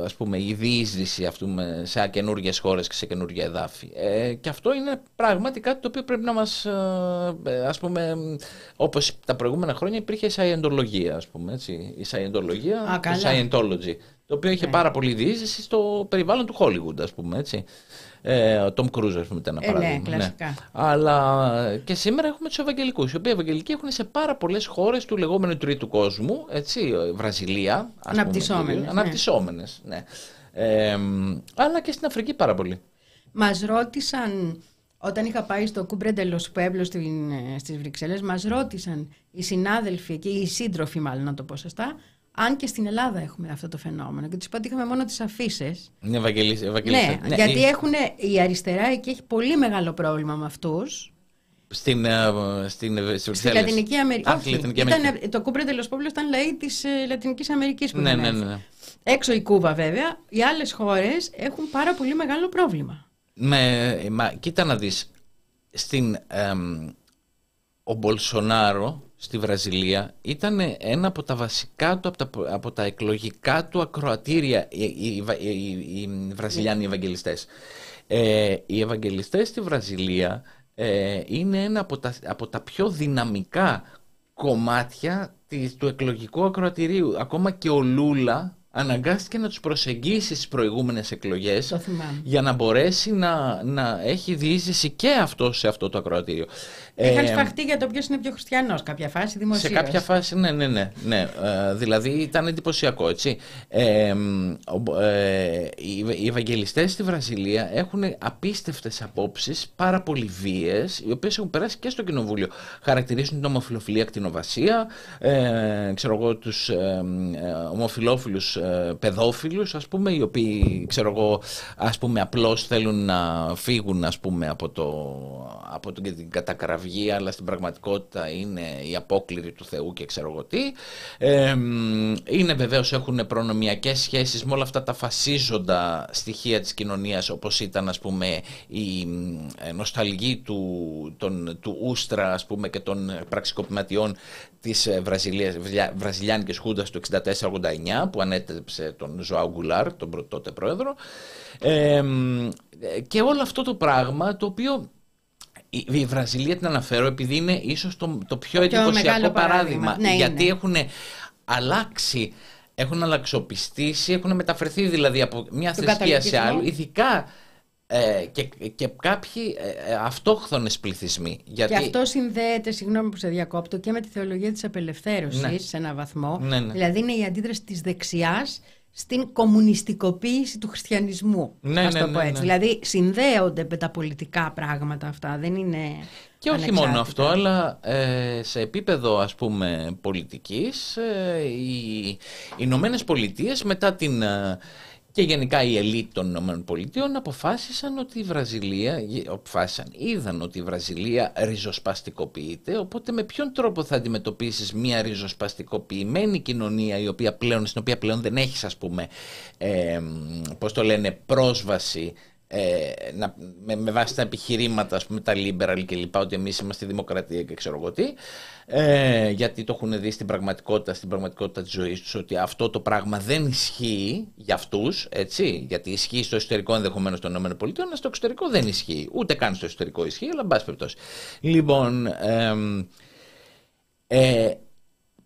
[0.04, 1.48] ας πούμε, η διείσδυση αυτού
[1.82, 3.90] σε καινούργιες χώρες και σε καινούργια εδάφη.
[3.94, 8.14] Ε, και αυτό είναι πράγματι κάτι το οποίο πρέπει να μας, ε, ε ας πούμε,
[8.76, 14.34] όπως τα προηγούμενα χρόνια υπήρχε η σαϊεντολογία, ας πούμε, έτσι, η σαϊεντολογία, το Scientology, το
[14.34, 14.72] οποίο είχε ναι.
[14.72, 17.64] πάρα πολύ διείσδυση στο περιβάλλον του Hollywood, ας πούμε, έτσι.
[18.22, 20.08] Ε, ο Τόμ Κρούζ, ας πούμε, ήταν ένα ε, ναι, παράδειγμα.
[20.08, 20.46] Ναι, κλασικά.
[20.46, 20.54] Ναι.
[20.72, 25.16] Αλλά και σήμερα έχουμε τους Ευαγγελικούς, οι οποίοι Ευαγγελικοί έχουν σε πάρα πολλές χώρες του
[25.16, 27.90] λεγόμενου τρίτου κόσμου, έτσι, Βραζιλία.
[28.04, 28.88] Αναπτυσσόμενες.
[28.88, 30.04] Αναπτυσσόμενες, ναι.
[30.52, 30.98] Ε,
[31.54, 32.80] αλλά και στην Αφρική πάρα πολύ.
[33.32, 34.62] Μας ρώτησαν
[34.98, 36.84] όταν είχα πάει στο Κούμπρεντε Λος Πέμπλο
[37.58, 41.96] στις Βρυξέλλες, μας ρώτησαν οι συνάδελφοι και οι σύντροφοι μάλλον να το πω σωστά,
[42.34, 44.28] αν και στην Ελλάδα έχουμε αυτό το φαινόμενο.
[44.28, 45.80] Και τους είπα ότι είχαμε μόνο τις αφήσει.
[46.00, 46.70] Ναι, Ευαγγελίστε.
[46.70, 51.12] Ναι, ναι, γιατί έχουν, η αριστερά εκεί έχει πολύ μεγάλο πρόβλημα με αυτούς.
[51.68, 54.30] Στην, uh, στην, στη Λατινική Αμερική.
[54.30, 55.28] Όχι, Λατινική Αμερική.
[55.28, 58.58] το Κούπρε Τελοσπόπουλος ήταν λαοί της uh, Λατινικής Αμερικής που ναι, ναι, ναι, ναι.
[59.02, 60.16] Έξω η Κούβα βέβαια.
[60.28, 63.10] Οι άλλες χώρες έχουν πάρα πολύ μεγάλο πρόβλημα.
[63.34, 65.10] Με, μα, κοίτα να δεις,
[65.70, 66.18] στην,
[67.82, 73.68] ο Μπολσονάρο στη Βραζιλία ήταν ένα από τα βασικά του, από τα, από τα εκλογικά
[73.68, 77.46] του ακροατήρια οι, οι, οι, οι Βραζιλιάνοι Ευαγγελιστές.
[78.06, 80.42] Ε, οι Ευαγγελιστές στη Βραζιλία
[80.74, 83.82] ε, είναι ένα από τα, από τα πιο δυναμικά
[84.34, 87.20] κομμάτια της, του εκλογικού ακροατηρίου.
[87.20, 91.76] Ακόμα και ο Λούλα αναγκάστηκε να τους προσεγγίσει στις προηγούμενες εκλογές
[92.22, 96.46] για να μπορέσει να, να έχει διείσδυση και αυτό σε αυτό το ακροατήριο.
[96.94, 99.72] Είχαν ε, σφαχτεί για το ποιος είναι πιο χριστιανός, κάποια φάση δημοσίως.
[99.72, 100.90] Σε κάποια φάση, ναι, ναι, ναι.
[101.04, 101.20] ναι.
[101.20, 103.38] Ε, δηλαδή ήταν εντυπωσιακό, έτσι.
[103.68, 104.14] Ε,
[105.00, 111.50] ε, οι, οι Ευαγγελιστές στη Βραζιλία έχουν απίστευτες απόψεις, πάρα πολύ βίαιες, οι οποίες έχουν
[111.50, 112.48] περάσει και στο Κοινοβούλιο.
[112.82, 114.86] Χαρακτηρίζουν την ομοφιλοφιλία ακτινοβασία,
[115.18, 117.02] ε, ξέρω εγώ, τους ε,
[117.72, 121.42] ομοφιλόφιλους ε, παιδόφιλους, ας πούμε, οι οποίοι, ξέρω εγώ,
[121.76, 124.86] ας πούμε, απλώς θέλουν να φύγουν, ας πούμε, από, το,
[125.72, 128.60] από την κατακραυγή αλλά στην πραγματικότητα είναι
[128.90, 130.58] η απόκληρη του Θεού και ξέρω εγώ τι.
[132.24, 137.88] είναι βεβαίως έχουν προνομιακές σχέσεις με όλα αυτά τα φασίζοντα στοιχεία της κοινωνίας όπως ήταν
[137.88, 139.00] ας πούμε η
[139.58, 144.16] ε, νοσταλγή του, τον, του Ούστρα ας πούμε και των πραξικοπηματιών
[144.62, 145.56] της ε, Βραζιλίας,
[145.94, 150.94] βραζιλιάνικης χούντας του 64-89 που ανέτρεψε τον Ζωάου Γκουλάρ, τον τότε πρόεδρο.
[151.60, 152.02] Ε,
[153.08, 154.90] και όλο αυτό το πράγμα το οποίο
[155.70, 159.96] η Βραζιλία την αναφέρω επειδή είναι ίσως το, το πιο εντυπωσιακό παράδειγμα.
[160.00, 160.74] Ναι, γιατί έχουν
[161.44, 162.32] αλλάξει,
[162.74, 167.26] έχουν αλλαξοπιστήσει, έχουν μεταφερθεί δηλαδή από μια θρησκεία σε άλλη, ειδικά
[167.94, 171.38] ε, και, και κάποιοι ε, ε αυτόχθονες πληθυσμοί.
[171.44, 171.72] Γιατί...
[171.72, 175.58] Και αυτό συνδέεται, συγγνώμη που σε διακόπτω, και με τη θεολογία της απελευθέρωσης ναι.
[175.58, 176.38] σε έναν βαθμό.
[176.42, 176.72] Ναι, ναι.
[176.72, 178.60] Δηλαδή είναι η αντίδραση της δεξιάς
[178.94, 181.54] στην κομμουνιστικοποίηση του χριστιανισμού.
[181.60, 182.32] Ναι, το ναι, πω ναι, έτσι.
[182.32, 182.40] Ναι.
[182.40, 185.38] Δηλαδή συνδέονται με τα πολιτικά πράγματα αυτά.
[185.40, 185.78] Δεν είναι.
[186.38, 192.18] Και όχι μόνο αυτό, αλλά ε, σε επίπεδο ας πούμε πολιτικής, ε, οι
[192.56, 194.58] Ηνωμένες Πολιτείες μετά την ε,
[195.12, 201.32] και γενικά η ελίτ των ΗΠΑ αποφάσισαν ότι η Βραζιλία, αποφάσισαν, είδαν ότι η Βραζιλία
[201.36, 207.98] ριζοσπαστικοποιείται, οπότε με ποιον τρόπο θα αντιμετωπίσεις μια ριζοσπαστικοποιημένη κοινωνία η οποία πλέον, στην οποία
[207.98, 209.08] πλέον δεν έχεις ας πούμε,
[209.58, 210.00] ε,
[210.58, 212.12] πώς το λένε, πρόσβαση
[212.54, 213.34] ε, να,
[213.64, 217.42] με, με, βάση τα επιχειρήματα, ας πούμε, τα liberal και λοιπά, ότι εμείς είμαστε δημοκρατία
[217.42, 218.02] και ξέρω εγώ τι,
[218.66, 222.80] ε, γιατί το έχουν δει στην πραγματικότητα, στην πραγματικότητα της ζωής τους, ότι αυτό το
[222.80, 228.08] πράγμα δεν ισχύει για αυτούς, έτσι, γιατί ισχύει στο εσωτερικό ενδεχομένως των ΗΠΑ, αλλά στο
[228.08, 230.96] εξωτερικό δεν ισχύει, ούτε καν στο εσωτερικό ισχύει, αλλά μπας περιπτώσει.
[231.40, 232.54] Λοιπόν, ε,
[234.06, 234.54] ε,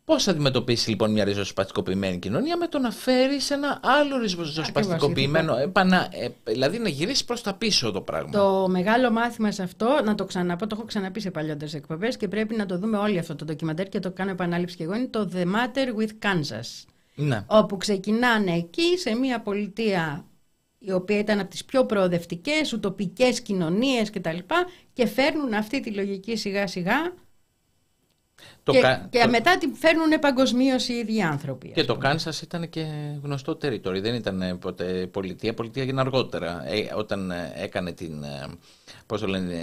[0.07, 5.57] Πώς θα αντιμετωπίσει λοιπόν μια ριζοσπαστικοποιημένη κοινωνία με το να φέρει ένα άλλο ριζοσπαστικοποιημένο.
[5.57, 6.09] Επανα...
[6.11, 8.31] Ε, δηλαδή να γυρίσεις προς τα πίσω το πράγμα.
[8.31, 12.29] Το μεγάλο μάθημα σε αυτό, να το ξαναπώ, το έχω ξαναπεί σε παλιότερες εκπομπές και
[12.29, 14.95] πρέπει να το δούμε όλοι αυτό το ντοκιμαντέρ και το κάνω επανάληψη και εγώ.
[14.95, 16.85] Είναι το The Matter with Kansas.
[17.15, 17.45] Ναι.
[17.47, 20.25] Όπου ξεκινάνε εκεί σε μια πολιτεία
[20.79, 24.31] η οποία ήταν από τις πιο προοδευτικές, ουτοπικές κοινωνίες κτλ.
[24.31, 24.45] Και,
[24.93, 27.13] και φέρνουν αυτή τη λογική σιγά σιγά
[28.63, 31.69] το και, και μετά την φέρνουν παγκοσμίως οι ίδιοι άνθρωποι.
[31.69, 32.87] Και το Κάνσα ήταν και
[33.23, 34.01] γνωστό territory.
[34.01, 35.55] Δεν ήταν ποτέ πολιτεία.
[35.55, 36.69] Πολιτεία έγινε αργότερα.
[36.69, 38.23] Ε, όταν ε, έκανε την.
[38.23, 38.47] Ε,
[39.07, 39.55] Πώς το λένε.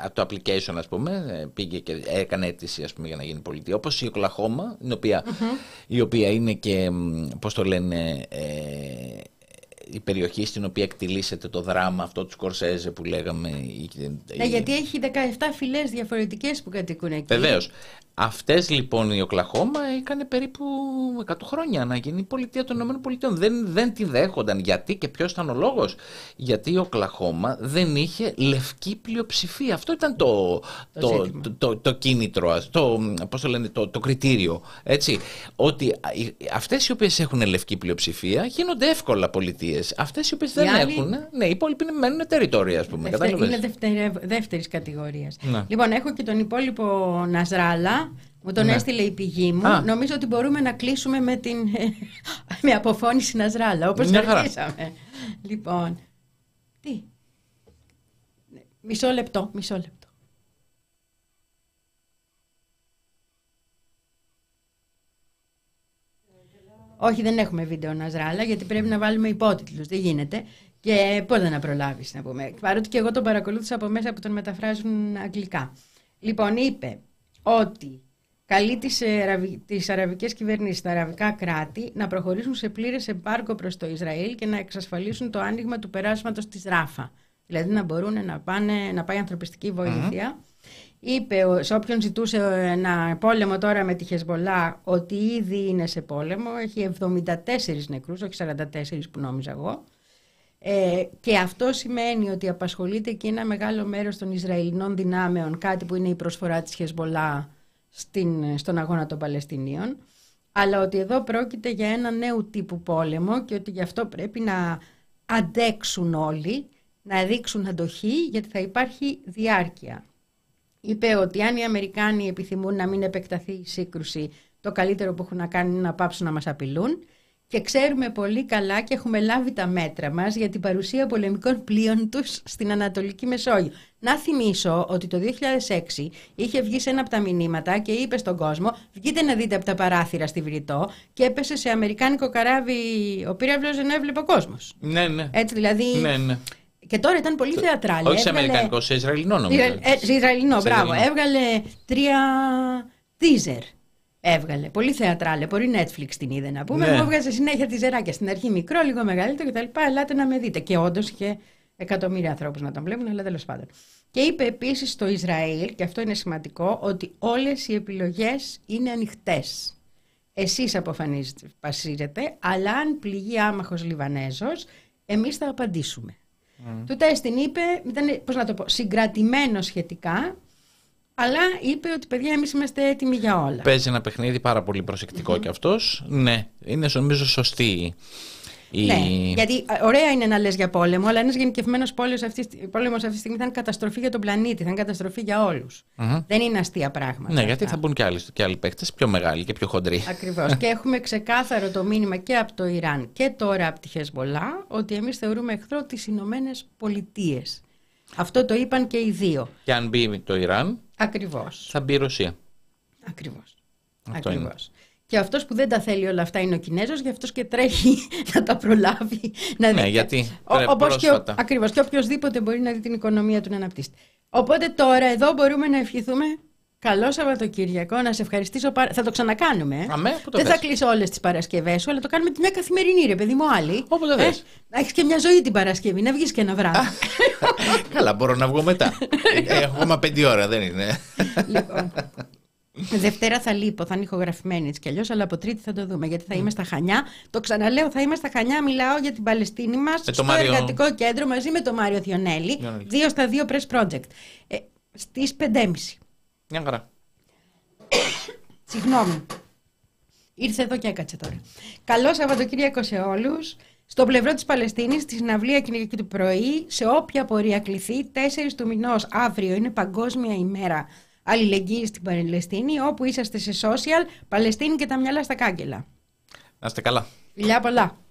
[0.00, 3.74] Ε, το application, ας πούμε, πήγε και έκανε αίτηση ας πούμε, για να γίνει πολιτεία.
[3.74, 5.24] Όπως η Οκλαχώμα, η οποία,
[5.86, 6.90] η οποία είναι και.
[7.38, 8.26] Πώς το λένε
[9.90, 13.48] η περιοχή στην οποία εκτιλήσεται το δράμα αυτό του Σκορσέζε που λέγαμε.
[14.36, 15.08] Ναι, γιατί έχει 17
[15.56, 17.24] φυλές διαφορετικές που κατοικούν εκεί.
[17.28, 17.70] Βεβαίως.
[18.16, 20.64] Αυτές λοιπόν η Οκλαχώμα έκανε περίπου
[21.26, 23.28] 100 χρόνια να γίνει η πολιτεία των ΗΠΑ.
[23.30, 24.58] Δεν, δεν τη δέχονταν.
[24.58, 25.94] Γιατί και ποιος ήταν ο λόγος;
[26.36, 29.74] Γιατί η Οκλαχώμα δεν είχε λευκή πλειοψηφία.
[29.74, 30.62] Αυτό ήταν το,
[31.00, 34.62] το, το, το, το κίνητρο, το, πώς το, λένε, το, το κριτήριο.
[34.82, 35.18] Έτσι.
[35.56, 35.94] Ότι
[36.52, 39.30] αυτές οι οποίες έχουν λευκή πλειοψηφία γίνονται εύκολα
[39.74, 39.94] πολιτείες.
[39.98, 40.92] Αυτές οι οποίες δεν άλλοι...
[40.92, 43.10] έχουν, ναι, οι υπόλοιποι μένουν territory ας πούμε.
[43.10, 45.36] Δευτε, είναι δεύτερη, δεύτερης κατηγορίας.
[45.42, 45.64] Ναι.
[45.68, 46.84] Λοιπόν, έχω και τον υπόλοιπο
[47.28, 48.12] Ναζράλα
[48.42, 48.72] μου τον ναι.
[48.72, 49.82] έστειλε η πηγή μου.
[49.84, 51.56] Νομίζω ότι μπορούμε να κλείσουμε με, την,
[52.62, 54.92] με αποφώνηση Ναζράλα, όπως το αρχίσαμε.
[55.42, 55.98] Λοιπόν,
[56.80, 57.02] τι;
[58.80, 60.03] Μισό λεπτό, μισό λεπτό.
[67.06, 69.86] Όχι, δεν έχουμε βίντεο Ναζράλα, γιατί πρέπει να βάλουμε υπότιτλους.
[69.86, 70.44] Δεν γίνεται.
[70.80, 72.54] Και πότε να προλάβεις, να πούμε.
[72.60, 75.72] Παρότι και εγώ τον παρακολούθησα από μέσα που τον μεταφράζουν αγγλικά.
[76.18, 76.98] Λοιπόν, είπε
[77.42, 78.02] ότι
[78.44, 79.02] καλεί τις,
[79.66, 84.46] τις αραβικές κυβερνήσεις, τα αραβικά κράτη, να προχωρήσουν σε πλήρες εμπάρκο προς το Ισραήλ και
[84.46, 87.12] να εξασφαλίσουν το άνοιγμα του περάσματος της Ράφα.
[87.46, 90.38] Δηλαδή να μπορούν να, πάνε, να πάει ανθρωπιστική βοήθεια.
[91.06, 96.50] Είπε σε όποιον ζητούσε ένα πόλεμο τώρα με τη Χεσμολά ότι ήδη είναι σε πόλεμο.
[96.62, 97.26] Έχει 74
[97.88, 98.44] νεκρούς, όχι
[98.82, 99.84] 44 που νόμιζα εγώ.
[100.58, 105.94] Ε, και αυτό σημαίνει ότι απασχολείται και ένα μεγάλο μέρος των Ισραηλινών δυνάμεων, κάτι που
[105.94, 107.50] είναι η προσφορά της Χεσμολά
[107.88, 109.96] στην, στον αγώνα των Παλαιστινίων,
[110.52, 114.78] αλλά ότι εδώ πρόκειται για ένα νέο τύπου πόλεμο και ότι γι' αυτό πρέπει να
[115.26, 116.68] αντέξουν όλοι,
[117.02, 120.04] να δείξουν αντοχή, γιατί θα υπάρχει διάρκεια.
[120.86, 124.30] Είπε ότι αν οι Αμερικάνοι επιθυμούν να μην επεκταθεί η σύγκρουση,
[124.60, 127.04] το καλύτερο που έχουν να κάνουν είναι να πάψουν να μας απειλούν
[127.46, 132.08] και ξέρουμε πολύ καλά και έχουμε λάβει τα μέτρα μας για την παρουσία πολεμικών πλοίων
[132.10, 133.72] τους στην Ανατολική Μεσόγειο.
[133.98, 135.20] Να θυμίσω ότι το
[135.98, 139.54] 2006 είχε βγει σε ένα από τα μηνύματα και είπε στον κόσμο βγείτε να δείτε
[139.54, 142.74] από τα παράθυρα στη Βρυτό και έπεσε σε αμερικάνικο καράβι
[143.28, 144.74] ο πύραυλος ενώ έβλεπε ο κόσμος.
[144.80, 145.30] Ναι, ναι.
[145.32, 145.96] Έτσι δηλαδή...
[146.00, 146.38] Ναι, ναι.
[146.86, 148.08] Και τώρα ήταν πολύ θεατράλη.
[148.08, 149.60] Όχι σε αμερικανικό, σε Ισραηλινό νομίζω.
[149.60, 150.92] Ε, σε Ισραηλινό, μπράβο.
[150.92, 152.18] Έβγαλε τρία
[153.20, 153.62] teaser
[154.24, 154.68] έβγαλε.
[154.68, 155.46] Πολύ θεατράλε.
[155.46, 156.86] Μπορεί Netflix την είδε να πούμε.
[156.86, 156.96] Ναι.
[156.96, 158.12] Μου έβγαζε συνέχεια τη ζεράκια.
[158.12, 159.80] Στην αρχή μικρό, λίγο μεγαλύτερο κτλ.
[159.88, 160.58] Ελάτε να με δείτε.
[160.58, 161.38] Και όντως είχε
[161.76, 163.66] εκατομμύρια ανθρώπους να τον βλέπουν, αλλά τέλος πάντων.
[164.10, 169.74] Και είπε επίσης στο Ισραήλ, και αυτό είναι σημαντικό, ότι όλες οι επιλογές είναι ανοιχτές.
[170.32, 174.64] Εσείς αποφασίζετε, αλλά αν πληγεί άμαχος Λιβανέζος,
[175.06, 176.16] εμείς θα απαντήσουμε.
[176.66, 176.84] Mm.
[176.86, 180.36] Του τέστην είπε, ήταν, πώς να το πω, συγκρατημένο σχετικά,
[181.14, 183.62] αλλά είπε ότι παιδιά εμείς είμαστε έτοιμοι για όλα.
[183.62, 185.40] Παίζει ένα παιχνίδι πάρα πολύ προσεκτικό mm-hmm.
[185.40, 186.04] κι αυτός.
[186.08, 187.94] Ναι, είναι νομίζω σωστή
[188.74, 188.84] η...
[188.86, 193.12] Ναι, γιατί ωραία είναι να λες για πόλεμο, αλλά ένας γενικευμένος πόλεμος αυτής, πόλεμος αυτής
[193.12, 195.82] τη στιγμή θα είναι καταστροφή για τον πλανήτη, θα είναι καταστροφή για όλους.
[195.96, 196.24] Mm-hmm.
[196.26, 197.32] Δεν είναι αστεία πράγματα.
[197.32, 197.42] Ναι, αυτά.
[197.42, 200.04] γιατί θα μπουν και άλλοι, και άλλοι παίκτες, πιο μεγάλοι και πιο χοντροί.
[200.08, 200.56] Ακριβώς.
[200.60, 204.94] και έχουμε ξεκάθαρο το μήνυμα και από το Ιράν και τώρα από τη Χεσμολά ότι
[204.94, 207.60] εμείς θεωρούμε εχθρό τις Ηνωμένε Πολιτείες.
[208.16, 209.48] Αυτό το είπαν και οι δύο.
[209.64, 211.68] Και αν μπει το Ιράν, Ακριβώς.
[211.70, 212.36] θα μπει η Ρωσία.
[213.08, 213.54] Ακριβώς.
[214.12, 214.70] Αυτό Ακριβώς.
[215.14, 218.08] Και αυτός που δεν τα θέλει όλα αυτά είναι ο Κινέζος, γι' αυτός και τρέχει
[218.34, 219.32] να τα προλάβει.
[219.58, 223.56] Να ναι, γιατί Όπως και, ακριβώς, και οποιοδήποτε μπορεί να δει την οικονομία του να
[223.56, 223.96] αναπτύσσεται.
[224.30, 226.24] Οπότε τώρα εδώ μπορούμε να ευχηθούμε
[226.78, 229.76] Καλό Σαββατοκύριακο, να σε ευχαριστήσω πάρα Θα το ξανακάνουμε.
[229.76, 229.86] Ε.
[229.90, 233.06] Αμέ, το Δεν θα κλείσω όλες τις Παρασκευές σου, αλλά το κάνουμε τη μια καθημερινή,
[233.06, 233.84] ρε παιδί μου, άλλη.
[233.88, 234.32] Όποτε ε,
[234.68, 236.78] Να έχεις και μια ζωή την Παρασκευή, να βγεις και ένα βράδυ.
[237.94, 238.98] Καλά, μπορώ να βγω μετά.
[239.46, 241.00] Έχω ακόμα πέντε ώρα, δεν είναι.
[241.46, 241.92] Λοιπόν.
[242.76, 246.06] Δευτέρα θα λείπω, θα είναι ηχογραφημένη έτσι κι αλλιώς, αλλά από Τρίτη θα το δούμε.
[246.06, 247.06] Γιατί θα είμαι στα Χανιά.
[247.30, 248.62] Το ξαναλέω, θα είμαι στα Χανιά.
[248.62, 250.52] Μιλάω για την Παλαιστίνη μας στο Μάριο...
[250.52, 252.58] εργατικό κέντρο μαζί με τον Μάριο Θιονέλη.
[252.86, 254.02] Δύο στα δύο press project.
[254.46, 254.56] Ε,
[254.92, 255.70] Στις 5.30.
[256.48, 256.90] Μια χαρά.
[258.64, 259.26] Συγγνώμη.
[260.34, 261.40] Ήρθε εδώ και έκατσε τώρα.
[261.84, 263.56] Καλό Σαββατοκύριακο σε όλους.
[263.86, 268.66] Στο πλευρό της Παλαιστίνης, στη συναυλία Κυριακή του πρωί, σε όποια πορεία κληθεί, 4 του
[268.66, 270.88] μηνός αύριο είναι Παγκόσμια ημέρα
[271.24, 275.86] αλληλεγγύη στην Παλαιστίνη, όπου είσαστε σε social, Παλαιστίνη και τα μυαλά στα κάγκελα.
[276.58, 277.06] Να είστε καλά.
[277.34, 278.03] Φιλιά πολλά.